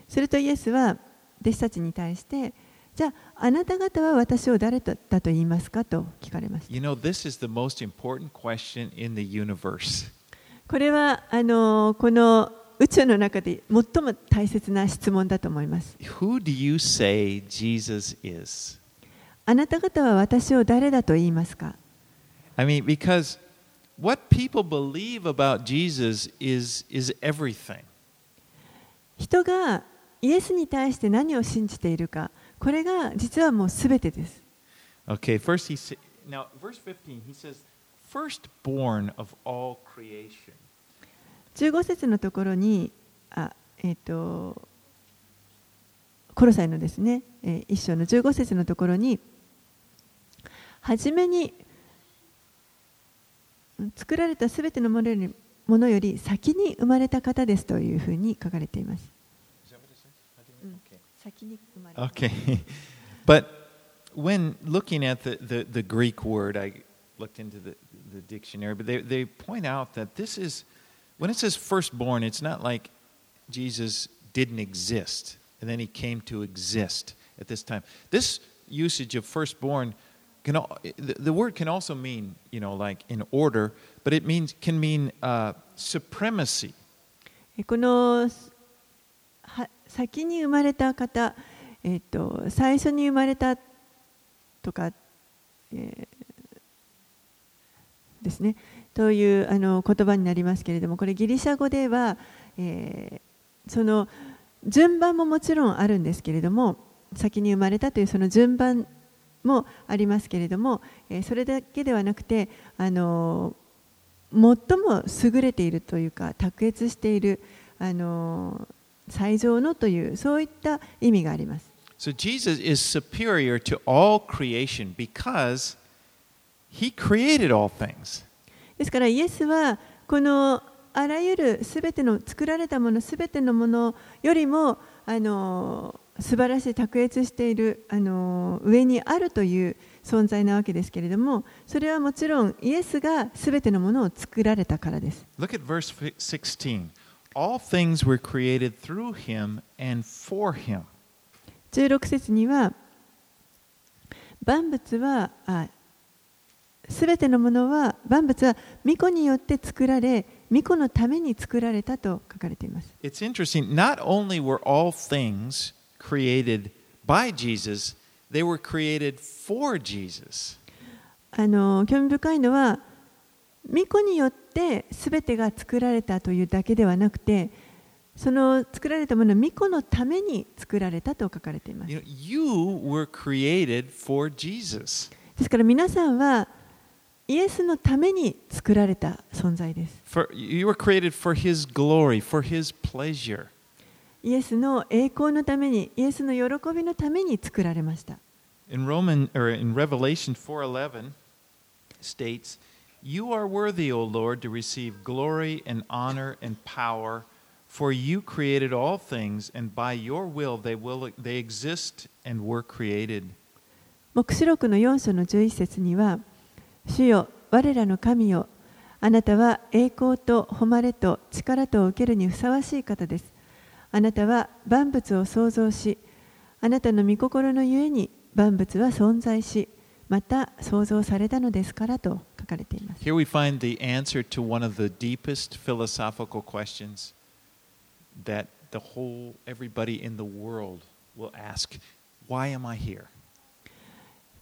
[0.08, 0.96] するとイエスは
[1.40, 2.54] 弟子たちに対して、
[2.94, 6.74] じゃああなた方は私を誰だと言いますかと聞かれました。
[6.74, 10.12] You know, this is the most important question in the universe.
[10.68, 15.96] これはあのこの宇宙の中で最も大切な質問だと思います。
[16.00, 18.80] Who do you say Jesus is?
[19.46, 21.76] あなた方は私を誰だと言いますか
[22.56, 23.38] I mean, because
[24.00, 27.84] what people believe about Jesus is, is everything.
[29.18, 29.84] 人が
[30.20, 34.42] イエスに対して何を信じているか、これが実はもうすべてです。
[35.06, 37.58] Okay, first he sa- now verse 15 he says,
[38.10, 40.54] firstborn of all creation.
[41.54, 42.90] 15節のところに
[43.30, 44.60] あ、えーと、
[46.34, 49.20] コロサイのですね、えー、一章の15節のところに
[50.80, 51.54] 初めに
[53.96, 55.34] 作られたすべてのものより
[55.66, 59.14] ものより先に生まれた方ですというふうに書かれています。
[61.22, 62.02] 先に生まれた。
[62.02, 62.60] Okay.
[63.24, 63.46] But
[64.14, 66.82] when looking at the, the, the Greek word, I
[67.18, 67.74] looked into the,
[68.12, 70.66] the dictionary, but they, they point out that this is
[71.17, 72.89] when it says firstborn, it's not like
[73.49, 77.83] Jesus didn't exist and then he came to exist at this time.
[78.09, 79.93] This usage of firstborn
[80.43, 84.25] can al- the, the word can also mean, you know, like in order, but it
[84.25, 86.73] means can mean uh, supremacy.
[87.57, 88.29] えこの
[89.43, 91.35] は先に生まれた方、
[91.83, 93.57] えっと最初に生まれた
[94.61, 94.93] とか、
[95.73, 96.07] えー
[98.21, 98.55] ですね
[98.94, 102.16] というあの言葉になりますけれどもこれギリシャ語では、
[102.56, 103.20] えー
[103.66, 104.08] その
[104.66, 106.76] 順番ももちろんあるんですけれども
[107.14, 108.86] 先に生まれたというその順番
[109.42, 113.54] もありますけれども、えーそれだけではなくてあの
[114.32, 117.40] 最も優れているというか卓越している
[117.78, 118.68] あの
[119.08, 121.74] 最上のというそういった意味があります。
[121.98, 125.76] So Jesus is superior to all creation because
[126.70, 128.24] he created all things.
[128.78, 145.26] ですからイエスはこのあらゆるすべての作られたものすべてのものよりもあの素晴らしい卓越しているあの上にあるという存在なわけですけれどもそれはもちろんイエスがすべてのものを作られたからです。
[145.38, 146.90] Look at verse fi- 16.
[147.34, 150.82] All things were created through him and for him.
[151.72, 152.72] 16節には
[154.44, 155.68] 万物はあ
[156.88, 163.74] すべてのものは万物は御子によって作られ御子のために作られたと書かれています It's interesting.
[163.74, 166.70] Not only were all things created
[167.06, 167.96] by Jesus,
[168.30, 170.58] they were created for Jesus.
[171.30, 172.80] あの興味深いのは
[173.68, 177.50] 御子によってすべてが作られたというだけではなくて
[178.14, 185.10] その作られたものは御子のために作られたと書かれています You know, you were created for Jesus.
[185.36, 186.48] ですから皆さんは
[187.26, 193.46] イエスのために作られた存在です For you were created for his glory, for his pleasure.
[194.22, 198.18] イエスの栄光のためにイエスの喜びのために作られました
[198.70, 201.12] In Roman or in Revelation 4:11
[202.00, 202.58] states,
[203.02, 207.22] "You are worthy, O Lord, to receive glory and honor and power,
[207.68, 212.62] for you created all things, and by your will they will they exist and were
[212.62, 213.24] created."
[214.14, 216.20] 黙示録の4章の11節には
[216.86, 218.48] 「主よ我らの神よ
[219.00, 223.32] あなたは栄光と誉れと力とを受けるにふさわしい方です
[223.90, 225.98] あなたは万物を創造し
[226.60, 229.68] あなたの御心のゆえに万物は存在し
[230.08, 237.14] また創造されたのですから」と書かれています Here we find the answer to one of the deepest philosophical questions
[238.24, 240.82] that the whole everybody in the world
[241.16, 241.80] will ask,
[242.28, 243.04] "Why am I here?"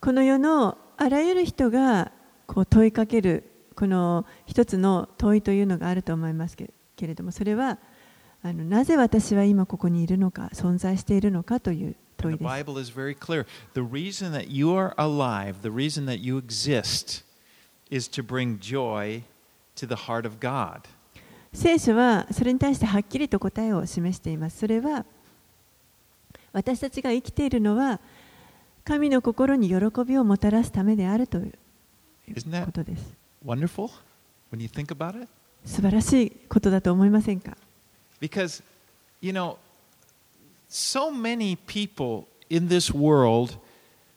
[0.00, 2.10] この世のあらゆる人が
[2.52, 7.78] こう問いかけるこの一つの問いというのがあると思いますけれどもそれは
[8.42, 12.64] あのなぜ私は今ここにいるのか存在しているのかという And 問 the いです。
[12.64, 13.46] Bible is very clear.
[13.72, 17.24] The reason that you are alive, the reason that you exist,
[17.90, 19.22] is to bring joy
[19.76, 20.82] to the heart of God.
[21.54, 24.58] 聖書はそれに対してはっきりと答えを示しています。
[24.58, 25.06] それは
[26.52, 27.98] 私たちが生きているのは
[28.84, 31.52] 神の心に喜びをもたらすためであるという
[32.66, 33.14] ことです。
[33.44, 33.90] wonderful
[34.52, 35.28] when you think about it?
[35.64, 37.56] 素晴らしいことだと思いませんか
[38.20, 38.62] Because,
[39.20, 39.56] you know,
[40.68, 43.58] so many people in this world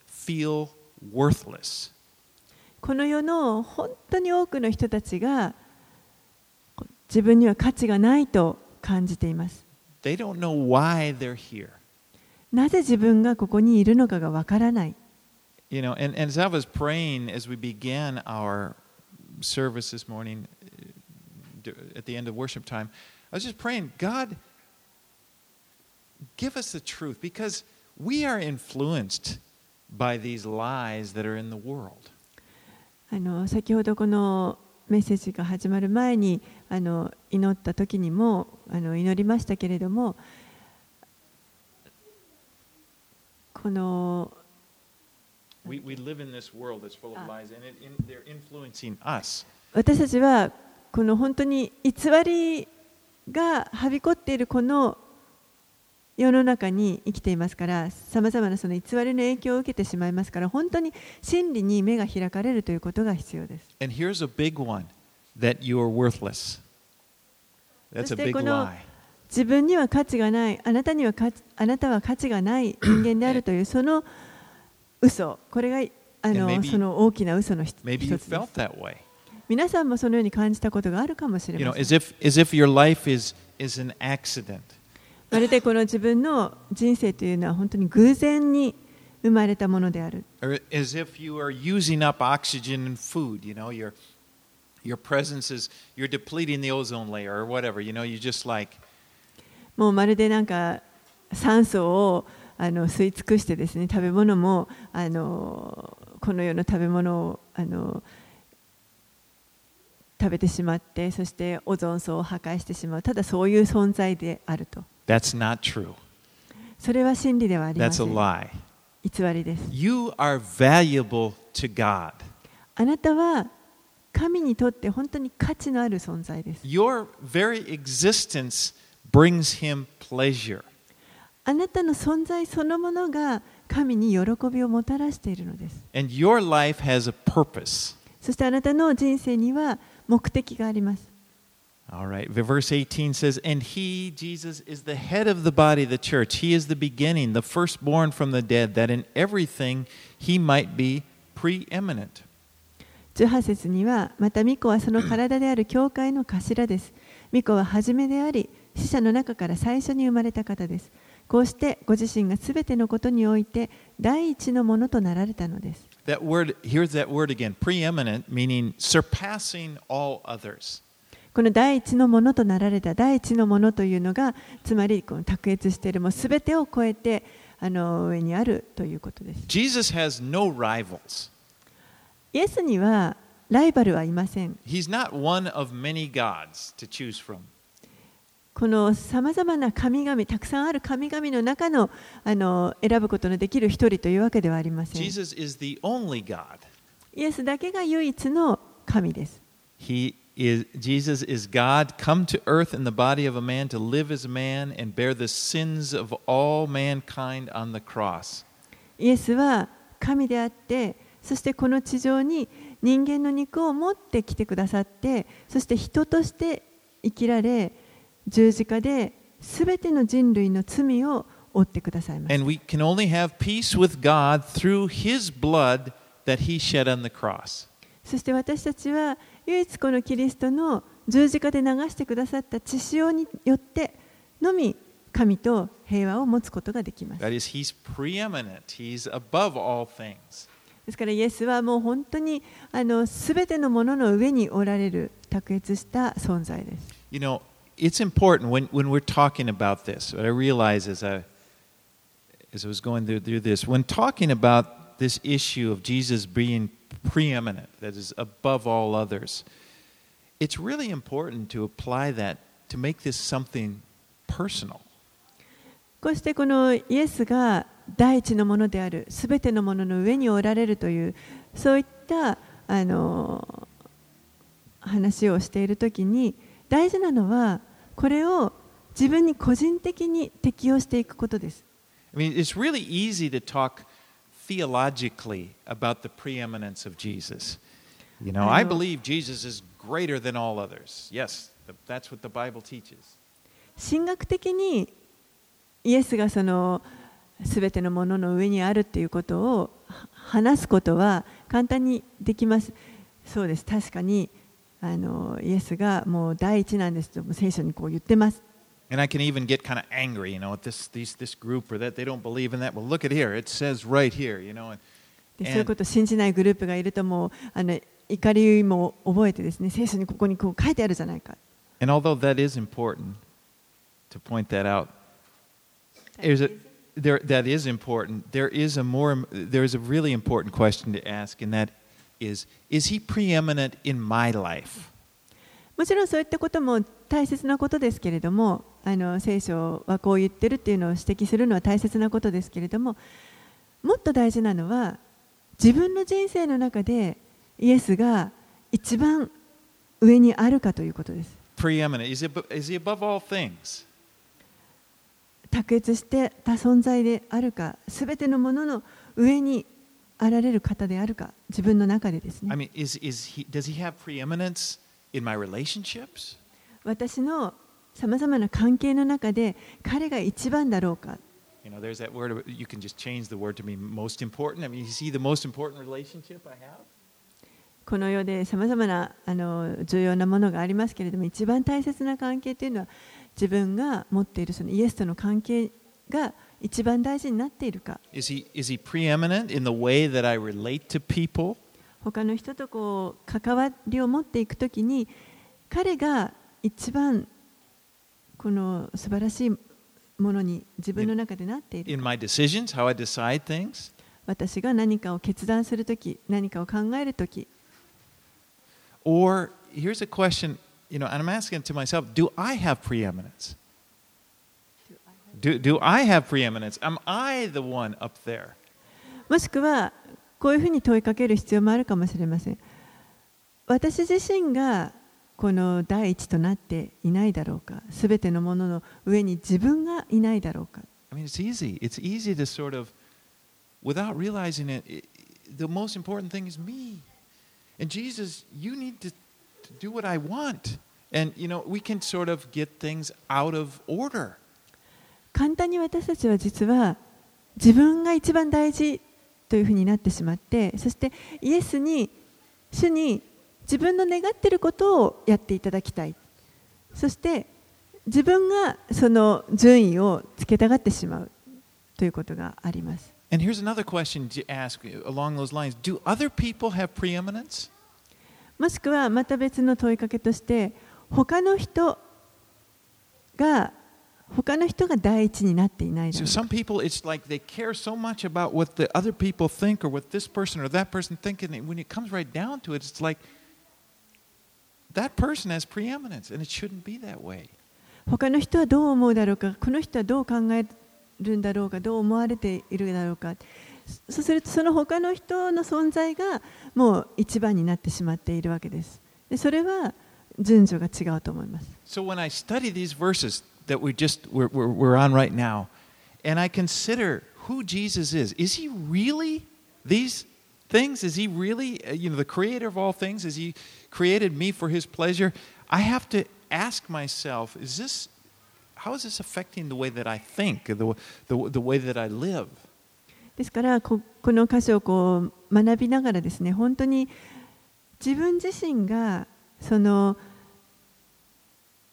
[0.08, 0.68] feel
[1.12, 1.92] worthless.
[2.80, 5.54] この世の本当に多くの人たちが
[7.08, 9.66] 自分には価値がないと感じています。
[10.02, 11.70] They don't know why they're here.
[12.52, 14.94] なぜ自分がここにいるのかがわからない。
[15.69, 18.75] You know, and, and as I was praying as we began our
[19.39, 20.85] service this morning uh,
[21.63, 22.89] d- at the end of worship time,
[23.31, 24.35] I was just praying, God,
[26.35, 27.63] give us the truth because
[27.97, 29.39] we are influenced
[29.89, 32.11] by these lies that are in the world.
[33.13, 40.15] あの先ほどこのメッセージが始まる前にあの祈った時にもあの祈りましたけれども
[43.53, 44.31] この
[45.66, 47.26] We, we live in this world that's full of Ah.
[47.28, 49.44] lies, and it, in, they're influencing us.
[49.72, 50.52] 私たちは
[50.92, 51.92] この本当に偽
[52.24, 52.68] り
[53.30, 54.96] がはびこっているこの
[56.16, 63.68] 世の中に生きていますからさまざまなその偽りの影響を受けてしまいますから本当に真理に目が開かれるということが必要です。
[63.82, 64.86] And here's a big one
[65.38, 66.60] that you are worthless.
[67.92, 68.78] That's a big lie.
[69.28, 74.04] 自分には価値がないあなたには価値あなたは価値がない人間であるというその
[75.00, 75.90] 嘘これが
[76.22, 78.30] あのその大きな嘘の一つです。
[79.48, 81.82] 皆さんもそのように感じたことがあるかもしれません。
[85.30, 88.74] まるでこの自分の人生というのは本当に偶然に
[89.22, 90.24] 生まれたものである。
[99.76, 100.82] もうまるでなか
[101.32, 102.26] 酸素を。
[102.58, 108.02] あの吸い尽くしてですね食べ物もあのこの世の食べ物をあの
[110.20, 115.92] 食べてしまってそしてオゾン層を破壊してしまうただそういう存在であると that's not true.
[116.78, 118.48] それは真理ではありま That's せ a ん lie.
[119.02, 122.12] 偽りです You are valuable to God.
[122.74, 123.46] あなたは
[124.12, 128.74] 神にとって本当に価値のある存在です Your very existence
[129.12, 130.62] brings him pleasure.
[131.48, 137.96] あなたの存在そのものが神に喜びをもたらしているのです And your life has a purpose.
[138.20, 139.78] そしてあなたの人生には
[140.08, 141.08] 目的があります
[141.88, 142.28] All right.
[142.28, 146.38] Verse 18 says, And he, Jesus, is the head of the body, the church.
[146.38, 149.86] He is the beginning, the firstborn from the dead, that in everything
[150.18, 151.04] he might be
[151.36, 152.24] preeminent.
[153.14, 156.92] 18節には、また巫女はその体である教会の頭です。
[157.30, 160.90] 巫女は初めであり、死者の中から最初に生まれた方です。
[161.28, 163.68] こうしてご自身がすべてのことにおいて
[164.00, 165.88] 第一のものとなられたのです。
[166.06, 170.82] That word, here's that word again preeminent, meaning surpassing all others.
[171.34, 177.24] この第一のものとなられた第一のものというのが、つまりこの卓越しているもうすべてを超えて
[177.58, 179.42] あの上にあるということです。
[179.48, 181.30] Jesus has no rivals.
[182.32, 183.16] イエスには
[183.50, 184.58] ライバルはいません。
[184.66, 187.40] He's not one of many gods to choose from.
[188.58, 191.90] このさまざまな神々、たくさんある神々の中の
[192.24, 195.02] あの選ぶことのできる一人というわけではありません。
[195.02, 195.06] イ
[197.22, 199.42] エスだけが唯一の神です。
[199.78, 204.10] He is Jesus is God come to earth in the body of a man to live
[204.10, 208.46] as man and bear the sins of all mankind on the cross.
[208.98, 209.68] イエスは
[210.00, 212.48] 神であって、そしてこの地上に
[212.80, 216.62] 人間の肉を持ってきてくださって、そして人として
[217.02, 217.84] 生きられ、
[218.28, 222.34] 十字架で全ての人類の罪を負ってくださいます。
[222.34, 225.92] And we can only have peace with God through his blood
[226.26, 227.68] that he shed on the cross.
[228.04, 233.94] そして私たちは唯一このキリストの十字架で流してくださった血潮によって
[234.40, 234.76] のみ
[235.12, 237.24] 神と平和を持つことができます。
[237.24, 238.62] That is he's preeminent.
[238.68, 240.48] He's above all things.
[240.84, 246.94] ですからイエスはもう本当にあの全てのものの上におられる卓越した存在です。
[247.10, 247.40] You know,
[247.77, 250.13] it's important when, when we're talking about this.
[250.13, 251.23] What I realize as I,
[252.53, 256.69] as I was going through, through this, when talking about this issue of Jesus being
[257.09, 259.43] preeminent, that is above all others,
[260.39, 262.37] it's really important to apply that
[262.69, 263.81] to make this something
[264.27, 264.81] personal.
[266.01, 271.15] こうしてこのイエスが第一のものである全てのものの上におられるという
[271.53, 273.67] そういったあの
[274.79, 276.33] 話をしているときに
[276.69, 277.61] 大事なのは
[277.96, 278.52] これを
[278.90, 281.64] 自分に個人的に適用していくことです。
[282.14, 283.84] I mean, it's really easy to talk
[284.48, 287.58] theologically about the preeminence of Jesus.
[288.22, 291.10] You know, I believe Jesus is greater than all others.
[291.12, 293.18] Yes, th- that's what the Bible teaches.
[293.76, 294.92] 神学的に
[295.84, 296.82] イエスがその
[297.42, 302.72] 全てのものの上にあるっていうことをは話すことは簡単にできます。
[303.24, 303.64] そうです。
[303.64, 304.30] 確かに
[304.85, 308.41] あのイエスがもう第一なんですと聖書にこう言ってます。
[308.89, 311.71] And I can even get kind of angry, you know, at this, these, this group
[311.71, 312.73] or that they don't believe in that.
[312.73, 313.33] Well, look at here.
[313.33, 314.71] It says right here, you know.
[314.71, 314.79] And,
[315.39, 321.37] でそういう and ことを信じないグループがいるともうあの怒りも覚えてですね聖書にここにこう書いてあるじゃないか。
[321.81, 323.15] and although that is important
[324.11, 324.89] to point that out,
[326.21, 326.51] there's a,
[326.95, 328.31] there, that is important.
[328.31, 331.71] There is a more, there is a really important question to ask, and that
[332.20, 334.92] is, is he preeminent in my life?
[335.76, 342.96] もちろんそういったことも大切なことですけれどもあの聖書はこう言ってるっていうのを指摘するのは大切なことですけれども
[343.82, 344.96] もっと大事なのは
[345.62, 347.16] 自分の人生の中で
[347.58, 348.30] イエスが
[348.72, 349.30] 一番
[350.00, 351.36] 上にあるかということです?
[355.50, 358.82] 卓越してた存在であるかすべてのものの
[359.14, 359.64] 上に
[360.18, 364.78] あられる方であるか自分の中でです I ね mean, is, is he, does he have preeminence
[365.12, 366.38] in my relationships?
[366.84, 367.54] 私の
[367.94, 371.18] さまざまな関係の中で彼が一番だろうか
[371.64, 374.62] You know, there's that word, you can just change the word to mean most important.
[374.64, 376.84] I mean, is he the most important relationship I have?
[377.84, 382.88] この世でさまざまなあの重要なものがありますけれども一番大切な関係というのは
[383.36, 385.70] 自分が持っているそのイエスとの関係
[386.08, 391.56] が一番大事になっているか Is he, is he preeminent in the way that I relate to people?
[392.02, 395.08] 他の人とこう関わりを持っていくときに
[395.68, 396.32] 彼が
[396.62, 397.26] 一番
[398.36, 403.92] この素晴らしいものに自分の中でなっている In my decisions, how I decide things?
[404.24, 407.46] 私が何かを決断するとき何かを考えるとき
[409.04, 410.58] Or here's a question,
[410.90, 413.56] you know, and I'm asking to myself do I have preeminence?
[415.39, 416.79] Do, do I have preeminence?
[416.81, 418.55] Am I the one up there?
[419.29, 419.93] もしくは
[420.39, 422.57] こういうふうに問いかける必要もあるかもしれません
[423.65, 424.91] 私自身が
[425.37, 430.81] この第一となっていないだろうかすべてのものの上に自分がいないだろうか
[431.11, 431.77] I mean, it's easy.
[431.81, 432.93] It's easy to sort of,
[433.83, 435.05] without realizing it, it
[435.57, 437.03] the most important thing is me.
[437.79, 440.77] And Jesus, you need to, to do what I want.
[441.11, 444.37] And, you know, we can sort of get things out of order.
[445.36, 446.96] 簡単に私たちは実は
[447.56, 449.02] 自分が一番大事
[449.50, 451.12] というふうになってしまってそして
[451.42, 452.08] イエスに
[452.72, 453.22] 主に
[453.60, 456.14] 自分の願っていることをやっていただきたい。
[456.94, 457.46] そして
[458.06, 461.30] 自分がその順位をつけたがってしまう
[461.98, 463.12] ということがあります。
[463.30, 465.76] And here's another question to ask along those lines.
[465.82, 467.70] Do other people have preeminence?
[468.58, 470.72] もしくはまた別の問いかけとして
[471.10, 471.98] 他の人
[473.36, 473.74] が
[474.34, 479.48] 他の人が第一になっていないだ So ろうか some people, it's like they care so much about what the other people
[479.48, 481.44] think or what this person or that person think.
[481.44, 483.20] And when it comes right down to it, it's like
[484.94, 487.48] that person has preeminence, and it shouldn't be that way.
[488.08, 490.64] 他の人はどう思うだろうかこの人はどう考え
[491.20, 493.34] るんだろうかどう思われているだろうか
[493.84, 496.40] そそうするとその他の人の存在が
[496.74, 499.92] もう一番になってしまっているわけですでそれは
[500.38, 505.69] 順序が違うと思います So when I study these verses that we just we're, we're, we're on right now,
[506.23, 509.45] and I consider who Jesus is, is he really
[509.85, 510.25] these
[510.69, 511.03] things?
[511.03, 513.25] Is he really uh, you know the creator of all things?
[513.25, 513.53] Is he
[513.89, 515.33] created me for his pleasure?
[515.69, 518.09] I have to ask myself, is this
[518.75, 520.95] how is this affecting the way that I think, the,
[521.27, 522.47] the, the way that I live?
[523.37, 527.07] ですからここの箇所をこう学びながらですね本当に
[528.05, 529.25] 自分自身が
[529.59, 530.17] その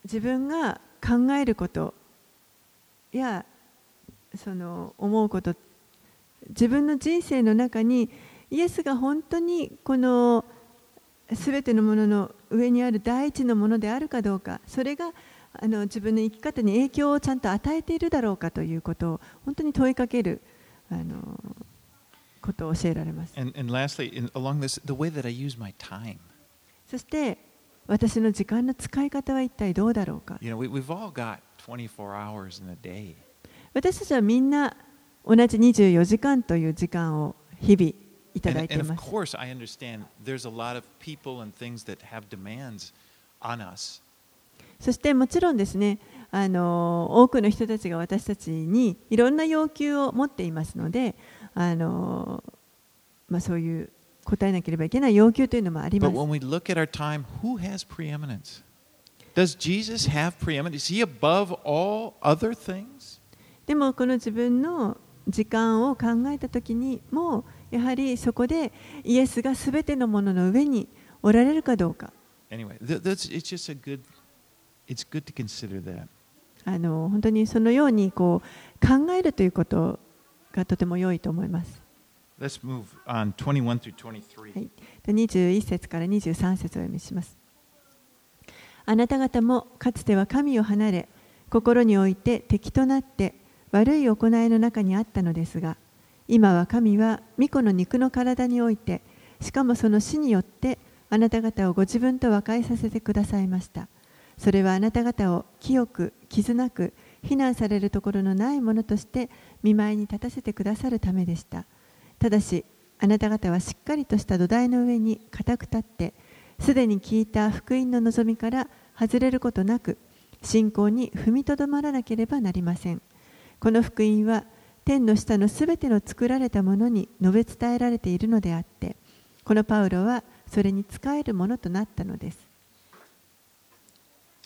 [0.04, 1.93] 自分が 考えること。
[3.11, 3.45] や
[4.35, 5.55] その思うこと。
[6.49, 8.09] 自分の人生の中に
[8.49, 10.45] イエスが本当にこの
[11.31, 14.61] 全てのものの上にある第一のものであるかどうか。
[14.65, 15.11] それが
[15.53, 20.41] あの自分の生き方に影響をちゃんと与えているだろうかということを本当に問いかける
[20.89, 21.39] あの
[22.41, 23.33] ことを教えられます。
[26.87, 27.37] そして
[27.85, 30.39] 私の時間の使い方は一体どうだろうか？
[33.73, 34.75] 私たちはみんな
[35.25, 37.93] 同じ24時間という時間を日々
[38.33, 39.01] いただいています。
[44.79, 45.99] そしてもちろんですね、
[46.31, 51.15] あの多くの人たちが私たちにいろんな要求を持っていますので、
[51.53, 52.43] あの
[53.29, 53.92] まあ、そういう。
[54.37, 56.13] 答えなければいけない要求というのもあります。
[63.65, 68.73] でもこの自分の時間を考えた時にもやはりそこで
[69.03, 70.89] イエスがすべてのものの上に
[71.21, 72.11] おられるかどうか。
[77.09, 79.99] 本当にそのようにこう考えるということ
[80.51, 81.82] がとても良いと思います。
[82.43, 84.53] Let's move on 21 through 23.
[84.53, 84.69] はい、
[85.07, 87.37] 21節から23節を読みします。
[88.85, 91.09] あなた方もかつては神を離れ、
[91.49, 93.35] 心において敵となって
[93.71, 95.77] 悪い行いの中にあったのですが、
[96.27, 99.01] 今は神は御子の肉の体において、
[99.39, 100.79] しかもその死によって
[101.09, 103.87] あなた方をご自分と和解させてくださいました。
[104.37, 106.91] それはあなた方を清く、傷なく、
[107.23, 109.29] 非難されるところのないものとして
[109.61, 111.65] 見舞いに立たせてくださるためでした。
[112.19, 112.65] ただし、
[112.99, 116.13] あなた方はしっかりとした土台の上に固く立って、
[116.59, 119.97] すでに聞いた福音の望みから外れることなく、
[120.41, 123.01] 信仰に踏みとどまらなければなりません。
[123.59, 124.45] この福音は、
[124.85, 128.95] 天の下のすべての作られたものに述べ伝えられているのであって、
[129.43, 132.53] このパウロはそれに仕えるものとなったのです。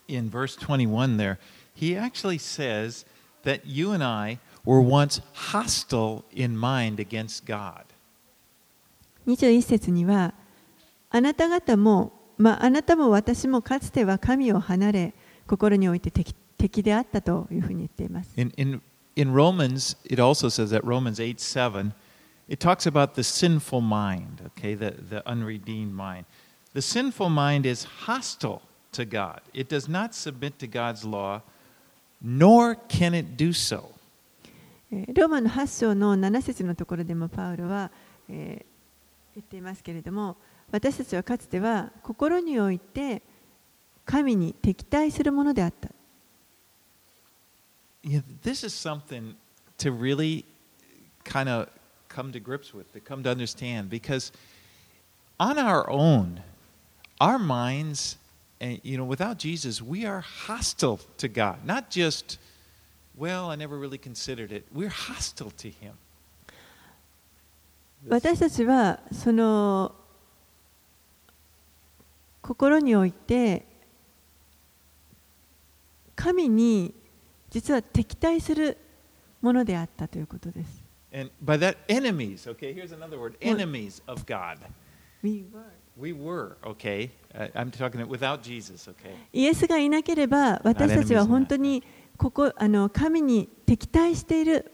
[0.08, 1.38] in verse 21 there,
[1.74, 3.06] he actually says
[3.44, 7.85] that you and I were once hostile in mind against God.
[9.27, 10.35] 21節には、
[11.11, 15.15] あなた方も、まあ、あなたも私もかつては神を離れ、
[15.47, 18.31] 心において敵敵であったというふうに言っています。
[18.37, 18.81] In, in
[19.17, 21.93] in Romans, it also says that Romans 8 7,
[22.49, 26.27] it talks about the sinful mind, okay, the, the unredeemed mind.
[26.73, 28.63] The sinful mind is hostile
[28.93, 31.43] to God, it does not submit to God's law,
[32.21, 33.91] nor can it do so.
[34.92, 37.92] ローマの8章の7節のところでもパウロは、
[38.30, 38.78] えー
[39.38, 40.36] 言っていますけれども
[40.72, 43.22] 私たちはかつては心において
[44.04, 45.90] 神に敵対するものであった。
[48.04, 49.36] Yeah, this is something
[49.78, 50.46] to really
[51.24, 51.70] kind of
[52.08, 54.32] come to grips with, to come to understand, because
[55.40, 56.42] on our own,
[57.20, 58.18] our minds,
[58.62, 61.66] and you know, without Jesus, we are hostile to God.
[61.66, 62.40] Not just,
[68.08, 69.96] 私たちはその
[72.44, 73.66] 心において
[76.16, 76.94] 神に
[77.50, 78.78] 実は敵対する
[79.42, 80.84] ものであったということです。
[89.34, 91.84] イエスがいなければ私たちは本当に。
[92.18, 94.72] ここあの神に敵対している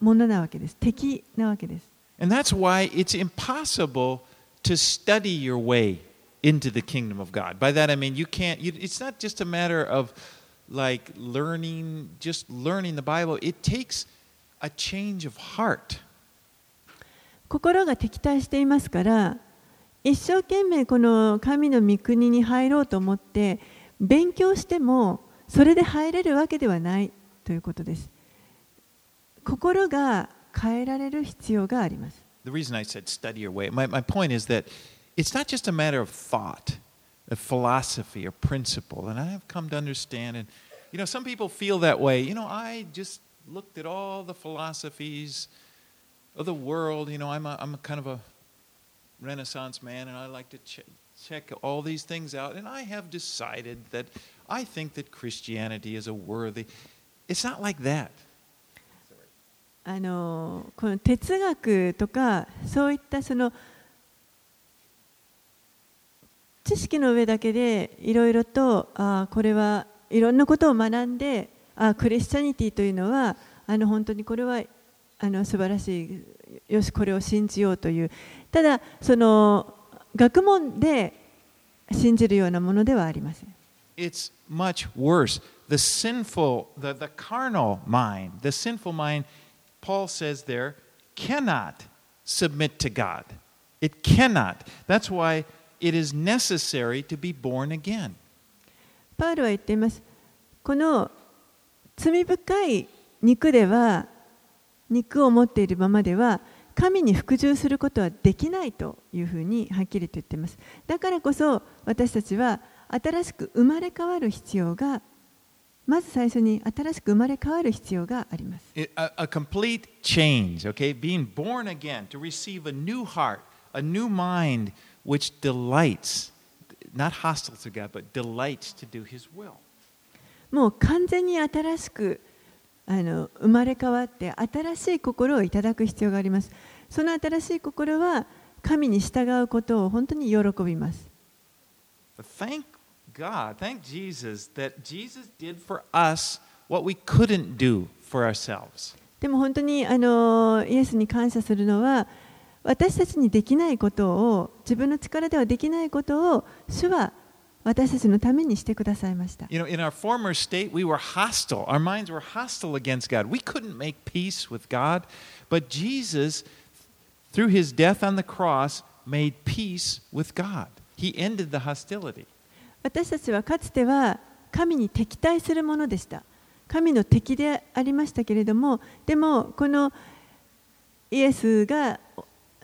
[0.00, 0.76] ものなわけです。
[0.76, 1.88] 敵なわけです。
[2.18, 4.20] And that's why it's impossible
[4.62, 5.98] to study your way
[6.42, 7.58] into the kingdom of God.
[7.58, 10.12] By that I mean you can't, you, it's not just a matter of
[10.70, 13.38] like learning, just learning the Bible.
[13.42, 14.06] It takes
[14.62, 16.00] a change of heart.
[17.48, 19.36] 心が敵対していますから
[20.02, 23.60] 一生懸命この神の御国に入ろうと思って
[24.00, 27.12] 勉強してもそれで入れるわけではない
[27.44, 28.10] ということです
[29.44, 30.28] 心が
[30.58, 34.66] 変えられる必要があります The reason I said study your way, my, my point is that
[35.16, 36.78] it's not just a matter of thought,
[37.28, 39.08] of philosophy or principle.
[39.08, 40.46] And I have come to understand, and
[40.92, 42.20] you know, some people feel that way.
[42.20, 45.48] You know, I just looked at all the philosophies
[46.36, 47.10] of the world.
[47.10, 48.20] You know, I'm a, I'm a kind of a
[49.20, 50.80] Renaissance man, and I like to ch-
[51.20, 52.54] check all these things out.
[52.54, 54.06] And I have decided that
[54.48, 56.66] I think that Christianity is a worthy.
[57.28, 58.10] It's not like that.
[59.88, 63.52] あのこの哲学とかそういったその
[66.64, 73.36] 知識の上だけでいろいろとあこれはいろんなことを学んであクリスチャニティというのは
[73.68, 74.60] あの本当にこれは
[75.18, 76.24] あの素晴らし
[76.68, 78.10] いよしこれを信じようという
[78.50, 79.72] ただその
[80.16, 81.14] 学問で
[81.92, 83.55] 信じるようなものではありません
[83.96, 85.40] it's much worse.
[85.68, 89.24] The sinful, the, the carnal mind, the sinful mind,
[89.80, 90.76] Paul says there,
[91.14, 91.84] cannot
[92.24, 93.24] submit to God.
[93.80, 94.66] It cannot.
[94.86, 95.44] That's why
[95.80, 98.14] it is necessary to be born again.
[99.16, 100.02] パウロは言っています。
[100.62, 101.10] この
[101.96, 102.88] 罪深い
[103.22, 104.06] 肉では、
[104.90, 106.40] 肉を持っているままでは、
[106.74, 110.58] 神に服従することはできないというふうにはっきりと言っています。
[110.86, 115.02] だからこそ私たちは新しく生まれ変わる必要が、
[115.86, 118.64] まず最初に新しく生まれ変わる必要があります。
[118.74, 120.98] A, a complete change, okay?
[120.98, 123.40] Being born again, to receive a new heart,
[123.72, 124.72] a new mind
[125.04, 126.32] which delights,
[126.94, 129.52] not hostile to God, but delights to do His will.
[130.50, 132.20] もう完全に新しく
[132.86, 136.50] あの生まれ変わって新しい心をいただく必要があります。
[136.88, 138.26] その新しい心は
[138.62, 141.08] 神に従うことを本当に喜びます。
[142.38, 142.64] Thank
[143.15, 148.95] God, thank Jesus that Jesus did for us what we couldn't do for ourselves.
[149.19, 152.07] でも本当にあのイエスに感謝するのは
[152.63, 157.13] 私たちにできないことを自分の力ではできないことを主は
[157.63, 159.45] 私たちのためにしてくださいました。
[159.49, 161.65] You know, in our former state, we were hostile.
[161.67, 163.29] Our minds were hostile against God.
[163.29, 165.03] We couldn't make peace with God.
[165.49, 166.43] But Jesus,
[167.31, 170.69] through his death on the cross, made peace with God.
[170.95, 172.25] He ended the hostility.
[172.86, 174.20] 私たちはかつては
[174.52, 176.22] 神に敵対するものでした。
[176.68, 179.92] 神の敵でありましたけれども、でもこの
[181.10, 181.98] イエスが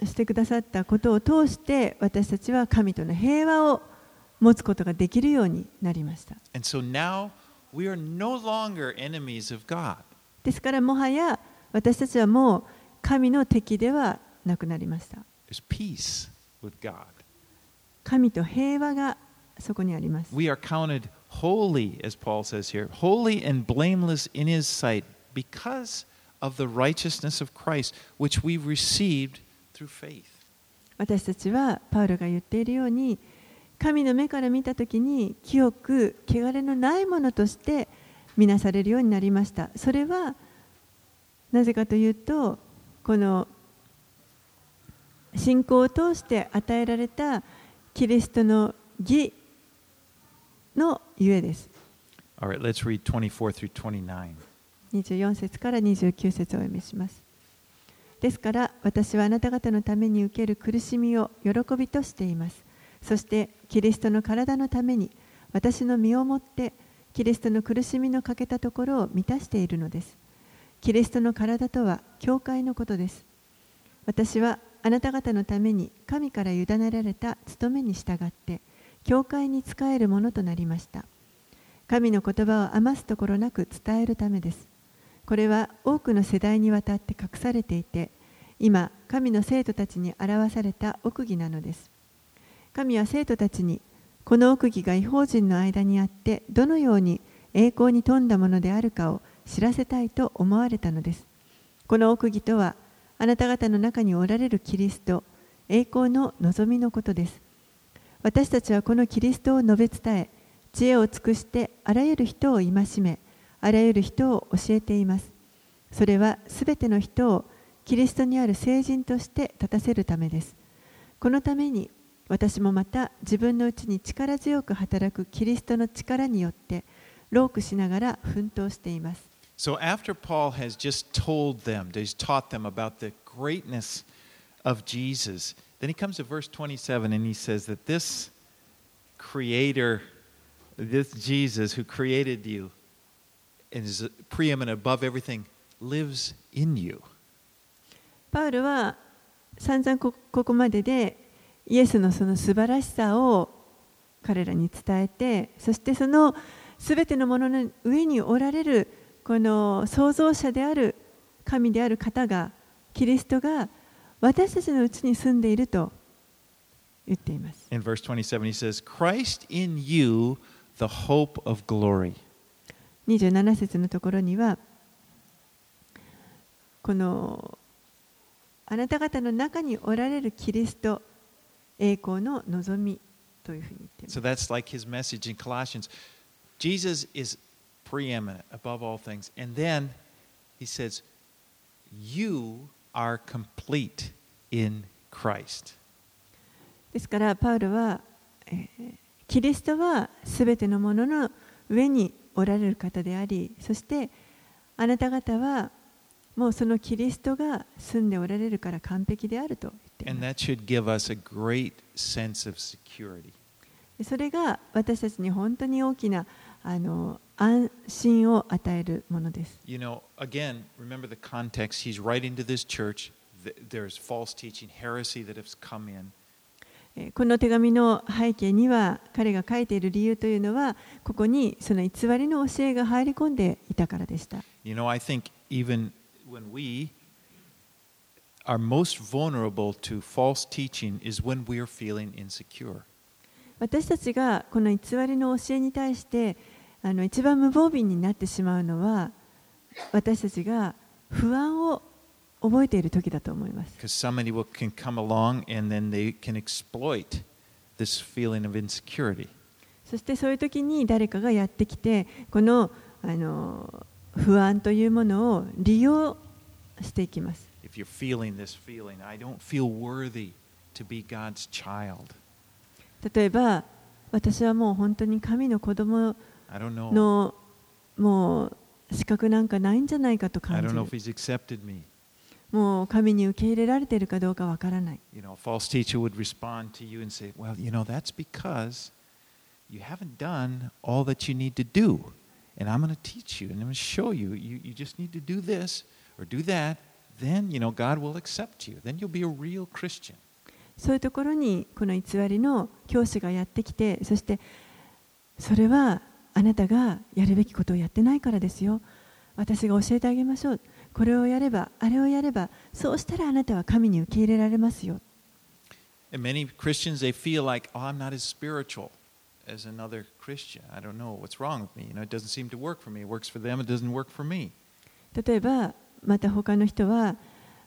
[0.04, 3.82] してくださったことを通して私たちは神との平和を
[4.38, 6.36] 持つことができるようになりました。
[10.44, 11.40] ですからもはや
[11.72, 12.64] 私たちはもう
[13.02, 15.18] 神の敵ではなくなりました。
[18.04, 19.16] 神と平和が
[19.62, 20.34] そこにあります。
[20.34, 21.08] We are counted
[21.40, 25.04] holy, as Paul says here, holy and blameless in his sight
[25.34, 26.06] because
[26.40, 29.40] of the righteousness of Christ, which we received
[29.74, 30.24] through faith.
[30.98, 33.18] 私たちはパウロが言っているように
[33.78, 37.88] 神の目から見たときに清く汚れのないものとして
[38.36, 39.70] 見なされるようになりました。
[39.74, 40.36] それは
[41.50, 42.58] なぜかというと
[43.02, 43.48] この
[45.34, 47.42] 信仰を通して与えられた
[47.94, 49.32] キリストの義
[50.76, 51.68] のゆえです。
[52.40, 54.34] All right, let's read 24 through 29.
[54.92, 57.22] 24節から29節をお読みします
[58.20, 62.64] ですから私はあなた方のために受ける苦しみを喜びとしています。
[63.02, 65.10] そしてキリストの体のために
[65.52, 66.72] 私の身をもって
[67.12, 70.16] キリストの苦しみの欠けたところを満たしているのです。
[70.80, 73.26] キリストの体とは教会のことです。
[74.06, 78.60] 私はあなた方のために神から委ねられた務めに従って
[79.04, 81.04] 教会に仕えるものとなりました。
[81.88, 84.68] 神の言葉を余すところなく伝えるためです。
[85.26, 88.10] これは多くの世代にわたって隠されていて
[88.58, 91.90] 今神の生徒たちに表された奥義なのです。
[92.72, 93.80] 神は生徒たちに
[94.24, 97.20] この奥義が違法人の間にあってどのように
[97.54, 101.26] 栄光に富んだものであるかを知らせたいと思われたのです。
[101.86, 102.76] この奥義とは
[103.18, 105.24] あなた方の中におられるキリスト
[105.68, 107.41] 栄光の望みのことです。
[108.22, 110.30] 私たちはこのキリストを述べ伝え
[110.72, 113.18] 知恵を尽くしてあらゆる人を戒め
[113.60, 115.32] あらゆる人を教えています。
[115.90, 117.44] それはすべての人を
[117.84, 120.56] キリストにある聖人として立たせるためです。
[121.20, 121.90] このために
[122.28, 126.84] 私もまた自分のうちに力強く働くキリストの力によって
[127.30, 129.28] ロークしながら奮闘しています。
[129.58, 134.04] So after Paul has just told them, he's taught them about the greatness
[134.64, 138.30] of Jesus, then he comes to verse 27 and he says that this
[139.18, 140.00] creator,
[140.76, 142.70] this Jesus who created you
[143.72, 145.44] and is preeminent above everything,
[145.80, 147.02] lives in you.
[148.30, 148.96] パウルは
[149.58, 150.14] 散々こ
[150.44, 151.16] こまでで
[151.66, 153.50] イエスのその素晴らしさを
[154.22, 156.36] 彼らに伝えてそしてその
[156.78, 158.88] すべてのものの上におられる
[159.24, 160.94] この創造者である
[161.44, 162.52] 神である方が
[162.94, 163.68] キリストが
[164.22, 165.92] 私たちのうちに住んでいると
[167.06, 167.66] 言っています。
[167.72, 170.38] In verse 27, he says, Christ in you,
[170.78, 172.14] the hope of glory.
[173.08, 174.58] 27節のところには
[176.82, 177.58] この
[178.66, 181.02] あなた方の中におられるキリスト
[181.80, 183.00] 栄光の望み
[183.42, 185.90] というふうに言っています So that's like his message in Colossians.
[186.60, 187.36] Jesus is
[187.84, 189.32] preeminent above all things.
[189.36, 189.90] And then
[190.60, 191.02] he says,
[191.92, 194.12] You are complete
[194.50, 195.76] in Christ.
[196.92, 198.00] ですからパウロは、
[198.46, 201.30] えーキリストはすべてのものの
[201.70, 204.10] 上におられる方でありそして
[204.76, 205.70] あなた方は
[206.36, 213.32] もうそのキリストが住んでおられるから完璧であると言ってい And ます that should give us a great sense of security.
[214.02, 216.26] それが私たちに本当に大きな
[216.62, 219.58] あの安心を与えるものです。
[219.66, 221.82] You know, again, remember the context.
[221.84, 223.12] He's writing to this church.
[223.42, 226.12] Th- There's false teaching, heresy that has come in.
[226.94, 234.44] えーこの手紙の背景には彼が書いている理由というのはここにその偽りの教えが入り込んでいたからでした。
[234.62, 235.90] You know, I think even
[236.30, 236.90] when we
[238.44, 242.82] are most vulnerable to false teaching is when we are feeling insecure.
[243.58, 246.36] 私たちがこの偽りの教えに対して
[246.82, 249.12] あの一番無防備になってしまうのは
[249.92, 250.74] 私たちが
[251.10, 251.82] 不安を
[252.40, 253.76] 覚えている時だと思います。
[259.84, 262.70] そしてそういう時に誰かがやってきてこの,
[263.02, 266.16] あの不安というものを利用
[266.80, 267.48] していきます。
[273.14, 273.64] 例えば
[274.10, 276.16] 私はもう本当に神の子供
[276.58, 277.34] の
[277.96, 278.56] もう
[278.94, 281.82] 資格なんかないんじゃないかと感じる.
[282.52, 288.14] もう神に受け入れられているかどうかわからない You know, a false teacher would respond to you and say, Well, you know, that's
[288.14, 288.92] because
[289.70, 292.12] you haven't done all that you need to do.
[292.58, 294.34] And I'm going to teach you and I'm going to show you.
[294.34, 294.60] you.
[294.62, 295.84] You just need to do this
[296.18, 296.76] or do that.
[297.18, 298.76] Then, you know, God will accept you.
[298.84, 300.16] Then you'll be a real Christian.
[300.76, 304.40] そういうところにこの偽りの教師がやってきてそして
[305.38, 306.02] それは
[306.34, 308.80] あなたがやるべきことをやってないからですよ
[309.36, 310.60] 私が教えてあげましょう
[310.92, 315.00] これをやればあれをやればそうしたらあなたは神に受け入れられますよ
[316.14, 318.92] And many Christians, they feel like, oh, I'm not as spiritual
[319.48, 320.62] as another Christian.
[320.70, 321.86] I don't know what's wrong with me.
[321.88, 323.00] You know, it doesn't seem to work for me.
[323.00, 324.52] It works for them, it doesn't work for me.
[325.14, 325.74] 例えば
[326.04, 327.16] また他の人は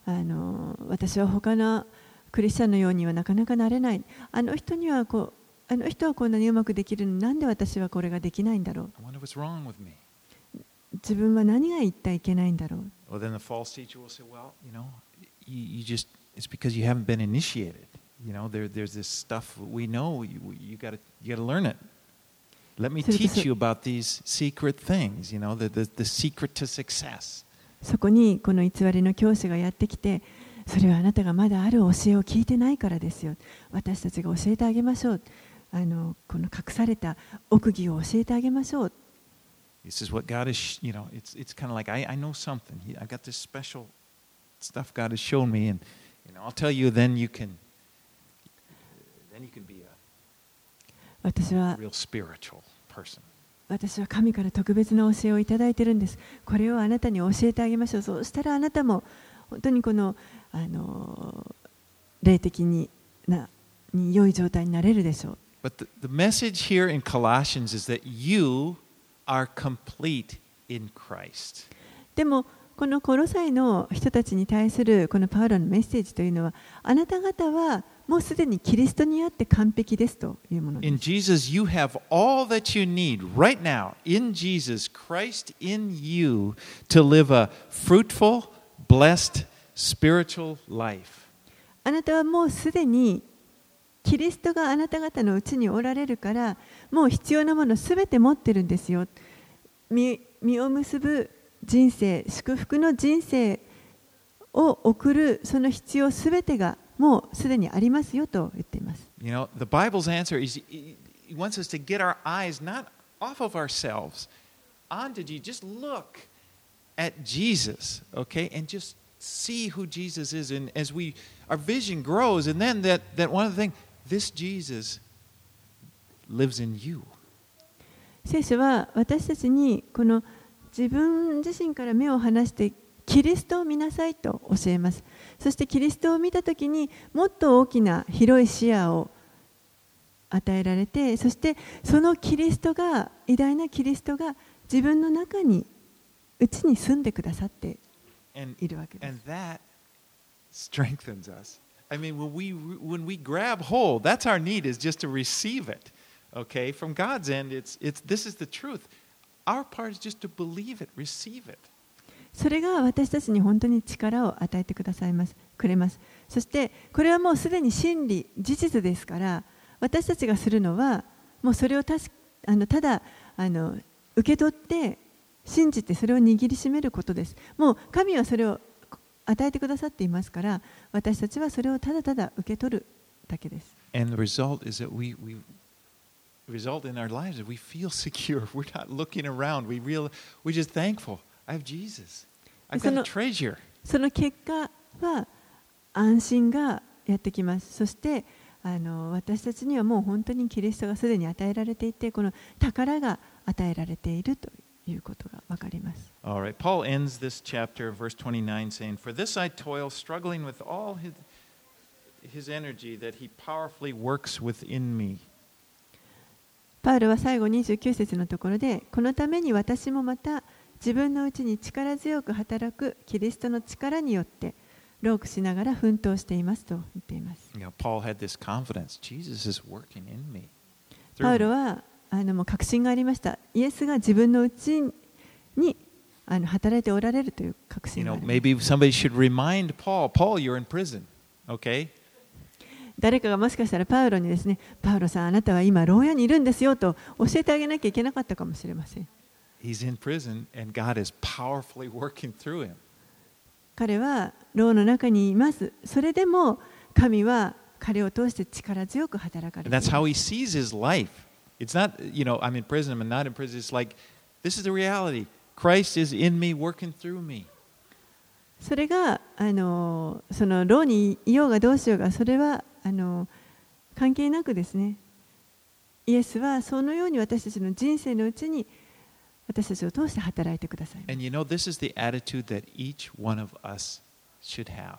[0.06, 1.86] あの私は他の
[2.32, 8.90] クリスチャンのようにはなかなかなれないあの人にはこうあの人はこんなにうまくできるの、なんで私はこれができないんだろう？
[10.94, 12.92] 自分は何が言ったいけないんだろう？
[27.82, 30.22] そこにこの偽りの教師がやってきて、
[30.66, 33.36] それはあなたがまだある教えを聞いてないからですよ。
[33.72, 35.22] 私たちが教えてあげましょう。
[35.76, 37.18] あのこの隠された
[37.50, 38.92] 奥義を教えてあげましょう
[39.86, 42.32] This is what God is, you know, it's, it's kind of like, I, I know
[42.32, 42.80] something.
[42.98, 43.88] I got this special
[44.60, 45.80] stuff God has shown me, and,
[46.26, 47.60] you know, I'll tell you, then you can,
[49.32, 49.92] then you can be a
[51.22, 53.20] 私は real spiritual person.
[53.68, 59.04] 私は神から特別な教えをいただいているんですこれをあなたに教えてあげましょうそうしたらあなたも
[59.50, 60.16] 本当にこの
[60.52, 61.52] あの
[62.22, 62.90] 霊的に
[63.28, 63.50] な
[63.94, 68.77] に良い状態になれるでしょう But the, the message here in Colossians is that you
[69.27, 71.67] are complete in Christ.
[72.15, 72.47] でも
[72.77, 81.05] このコロサイの人たちに対するこのパウロのメッセージというのはあなた方はもうすでにキリストにあって完璧ですというもので In す。
[81.05, 83.93] Jesus, you have all that you need right now.
[84.07, 86.55] In Jesus, Christ in you
[86.89, 88.45] to live a fruitful,
[88.89, 89.45] blessed,
[89.77, 91.29] spiritual life.
[91.85, 93.23] あなたはもうすでに
[94.06, 96.58] キリストがあなた方のうちにおられるから
[96.92, 99.08] もう必要なものすべて持ってるんですよ。
[99.90, 101.30] 実実を結ぶ
[101.64, 103.60] 人生、祝福の人生
[104.54, 109.10] を送るその必要すべてがもうすでにありますよと言っています。
[109.22, 110.96] You know, the Bible's answer is he
[111.36, 112.86] wants us to get our eyes not
[113.20, 114.30] off of ourselves,
[114.90, 115.42] onto Jesus.
[115.42, 116.28] Just look
[116.96, 120.52] at Jesus, okay, and just see who Jesus is.
[120.56, 121.16] And as we,
[121.50, 123.74] our vision grows, and then that, that one of the things,
[124.08, 125.02] this Jesus
[126.30, 127.02] lives in you.
[128.26, 130.24] 聖書は私たちにこの
[130.76, 132.74] 自分自身から目を離して
[133.06, 135.04] キリストを見なさいと教えます
[135.38, 139.12] そしてキリストを見たときにもっと大きな広い視野を
[140.30, 145.68] 与えられてそしてそのキリストが偉大なキリストが自分の中に
[146.40, 147.78] うちに住んでくださって
[148.36, 149.22] And, いるわけです and
[151.32, 151.62] us.
[151.92, 155.70] I mean, when we, when we grab hold, that's our need is just to receive
[155.70, 155.92] it.
[156.36, 156.72] Okay?
[156.72, 158.88] From God's end, it's, it's, this is the truth.
[159.46, 161.60] Our part is just to believe it, receive it.
[162.34, 169.46] それが私たちに本当に力を与えてくださいますくれますそしてこれはもうすでに真理事実ですから
[169.80, 171.06] 私たちがするのは
[171.42, 172.12] もうそれをたし
[172.46, 173.02] あのただ
[173.38, 173.78] あの
[174.18, 174.98] 受け取って
[175.46, 178.60] 信じてそれを握りしめることですもう神はそれを
[179.26, 180.62] 与えてくださっていますから
[180.92, 182.86] 私たちはそれをただただ受け取る
[183.28, 183.76] だけです。
[193.84, 194.70] その,結果
[195.02, 195.28] は
[195.94, 197.74] 安心がやってきます。
[197.74, 198.26] そして
[198.62, 204.52] あの私たちにはもう本当にキリストがすでに与えられていてこの宝が与えられていると。
[205.02, 206.14] ことがわかります。
[206.24, 206.56] All right.
[206.56, 211.14] Paul ends this chapter, verse 29, saying, For this I toil, struggling with all his,
[212.22, 215.20] his energy that he powerfully works within me.
[216.82, 220.44] パウロは最後29節のところで、このために私もまた
[220.76, 224.54] 自分のうちに力強く働くキリストの力によって、
[225.02, 227.52] 労苦しながら奮闘していますと言っています。
[227.58, 229.00] You know, Paul had this confidence.
[229.02, 230.50] Jesus is working in me.
[231.20, 231.84] パウロ.は
[232.16, 233.38] あのもう確信がありました。
[233.54, 234.82] イエスが自分のうち
[235.56, 235.76] に
[236.26, 238.74] あの働いておられるという確 You 信があ know, ります。
[238.74, 241.04] maybe somebody should remind Paul, Paul, you're in prison.
[241.48, 241.90] Okay?
[242.98, 249.08] 誰かがもしかしたらパウロにですね、パウロさん、あなたは今、牢屋にいるんですよと教えてあげなきゃいけなかったかもしれません。
[249.62, 252.76] He's in prison and God is powerfully working through him.
[253.76, 255.74] 彼は牢の中にいます。
[255.84, 256.60] それでも
[256.94, 261.10] 神は彼を通して力強く働かれてい that's ま how す he sees his life.
[261.60, 263.60] It's not, you know, I'm in prison, I'm not in prison.
[263.60, 263.96] It's like,
[264.42, 265.26] this is the reality.
[265.56, 267.46] Christ is in me, working through me.
[268.60, 273.28] それがあのその牢にいようがどうしようが、それはあの
[273.96, 274.98] 関係なくですね、
[276.06, 278.66] イエスはそのように私たちの人生のうちに
[279.48, 281.04] 私たちを通して働いてください。
[281.12, 284.02] And you know, this is the attitude that each one of us
[284.42, 284.98] should have.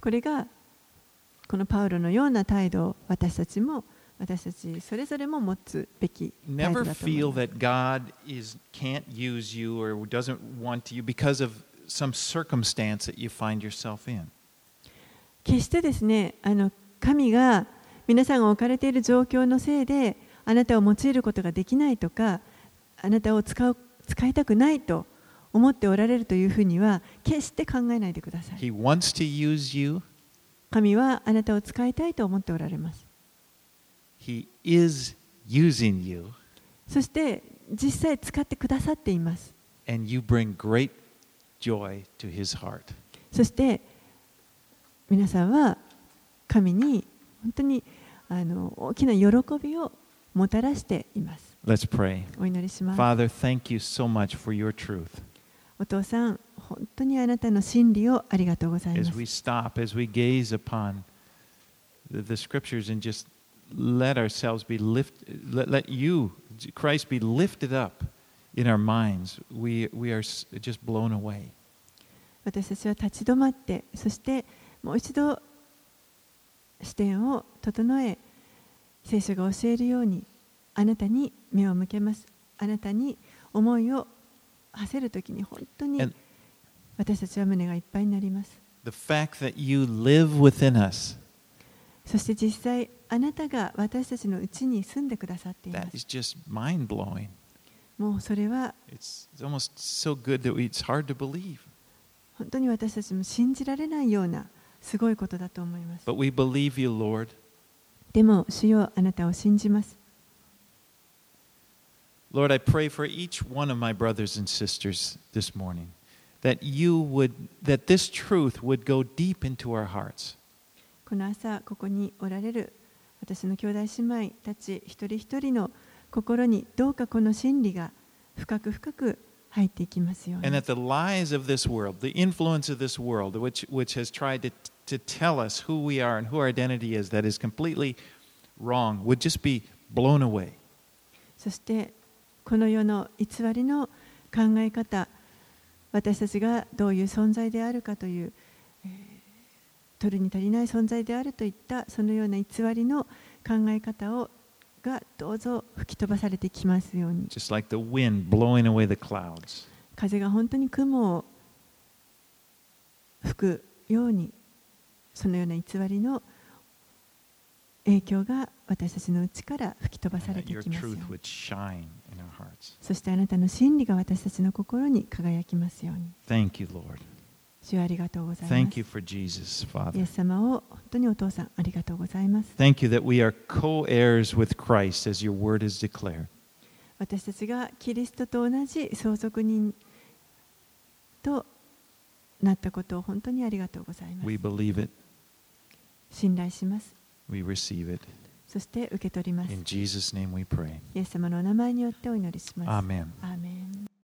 [0.00, 0.46] これが
[1.48, 3.84] このパウロのような態度を私たちも
[4.18, 12.12] 私たちそれぞれも持つべき態 Never feel that God is, can't use you or doesn't want you because of some
[12.12, 14.28] circumstance that you find yourself in.
[15.44, 17.66] 決してですねあの神が
[18.06, 22.40] 皆さんが置かれている状況のせいであなたを用いることができないとか
[23.00, 25.06] あなたを使う使いたくないと
[25.52, 28.58] 思っておられるというふうには決して考えないでください。
[28.58, 30.02] He wants to use you.
[30.70, 33.05] 神はあなたを使いたいと思っておられます。
[34.26, 35.14] He is
[35.48, 36.26] using you.
[36.88, 39.54] そして実際使ってくださっています。
[39.88, 40.90] And you bring great
[41.60, 42.82] joy to his heart.
[43.30, 43.80] そして
[45.08, 45.78] 皆さんは
[46.48, 47.06] 神に
[47.42, 47.84] 本当に
[48.28, 49.26] あの大きな喜
[49.62, 49.92] びを
[50.34, 51.56] もたらしています。
[51.64, 52.24] Let's pray.
[52.40, 53.00] お祈りします。
[53.00, 55.06] Father, thank you so much for your truth.
[55.78, 59.24] お父さん、本当にあなたの真理をありがとうございま As す we。
[59.24, 61.04] stop, as we gaze upon
[62.10, 63.28] the, the scriptures and just
[63.75, 66.31] let ourselves be lifted, let, let you,
[66.75, 68.03] Christ, be lifted up
[68.55, 71.51] in our minds, we, we are s- just blown away.
[72.43, 74.45] 私たちは立ち止まって、そして
[74.83, 75.39] もう一度
[76.81, 78.17] 視点を整え、
[79.03, 80.23] 聖書が教えるように
[80.73, 82.25] あなたに目を向けます。
[82.57, 83.17] あなたに
[83.53, 84.07] 思いを
[84.71, 86.13] 馳せるときに本当に And
[86.97, 88.59] 私たちは胸がいっぱいになります。
[88.83, 91.17] the fact that you live within us,
[92.05, 97.27] そして実際あなたが私たちのうちに住んでくださっていま that す is。just mind blowing.
[97.97, 101.59] もうそれは It's, it's almost so good that we, it's hard to believe.
[102.37, 104.47] 本当に私たちも信じられないような
[104.81, 106.09] すごいことだと思います。
[106.09, 107.29] But we believe you, Lord.
[108.13, 109.97] でも主よあなたを信じます。
[112.33, 115.87] Lord, I pray for each one of my brothers and sisters this morning
[116.41, 120.37] that you would, that this truth would go deep into our hearts.
[121.08, 122.72] この朝ここにおられる
[123.20, 125.70] 私の兄弟姉妹たち一人一人の
[126.10, 127.92] 心にどうかこの真理が
[128.36, 129.18] 深く深く
[129.50, 133.96] 入っていきますよう And に that the lies of this world, the influence of this world, which, which
[133.96, 134.52] has tried to,
[134.86, 137.94] to tell us who we are and who our identity is, that is completely
[138.60, 139.62] wrong, would just be
[139.94, 140.54] blown away.
[141.38, 141.92] そして
[142.44, 143.86] この世の偽りの
[144.34, 145.06] 考え方
[145.92, 148.45] 私たちがどういう存在であるかという、えー
[149.98, 152.44] 取るに足りない存在であるといったそのような偽
[152.74, 153.04] りの
[153.46, 154.30] 考え方を
[154.82, 159.66] がどうぞ吹き飛ばされてきますように just like the wind blowing away the clouds.
[159.96, 161.24] 風が本当に雲を
[163.22, 164.32] 吹くように
[165.14, 166.22] そのような偽りの
[167.84, 171.00] 影響が私たちのうちから吹き飛ばされてきますように.
[172.80, 176.98] そしてあなたの真理が私たちの心に輝きますように Thank you, Lord.
[177.66, 180.00] 主よありがとうございま Thank す you for Jesus, イ Father.
[180.00, 186.26] エス様を本当にお父さんありがとうございます Thank you that we are co heirs with Christ as your word is declared.
[186.98, 189.74] 私たちがキリストと同じ相続人
[191.22, 191.44] と
[192.40, 194.90] なったことを本当にありがとうございます We believe it,
[196.10, 196.94] 信頼します
[197.28, 198.06] we receive it.
[198.46, 200.76] そして受け取ります In Jesus' name we pray.
[200.94, 202.68] イエス様のお名前によってお祈りします。
[202.68, 203.06] Amen.
[203.20, 203.86] アーメン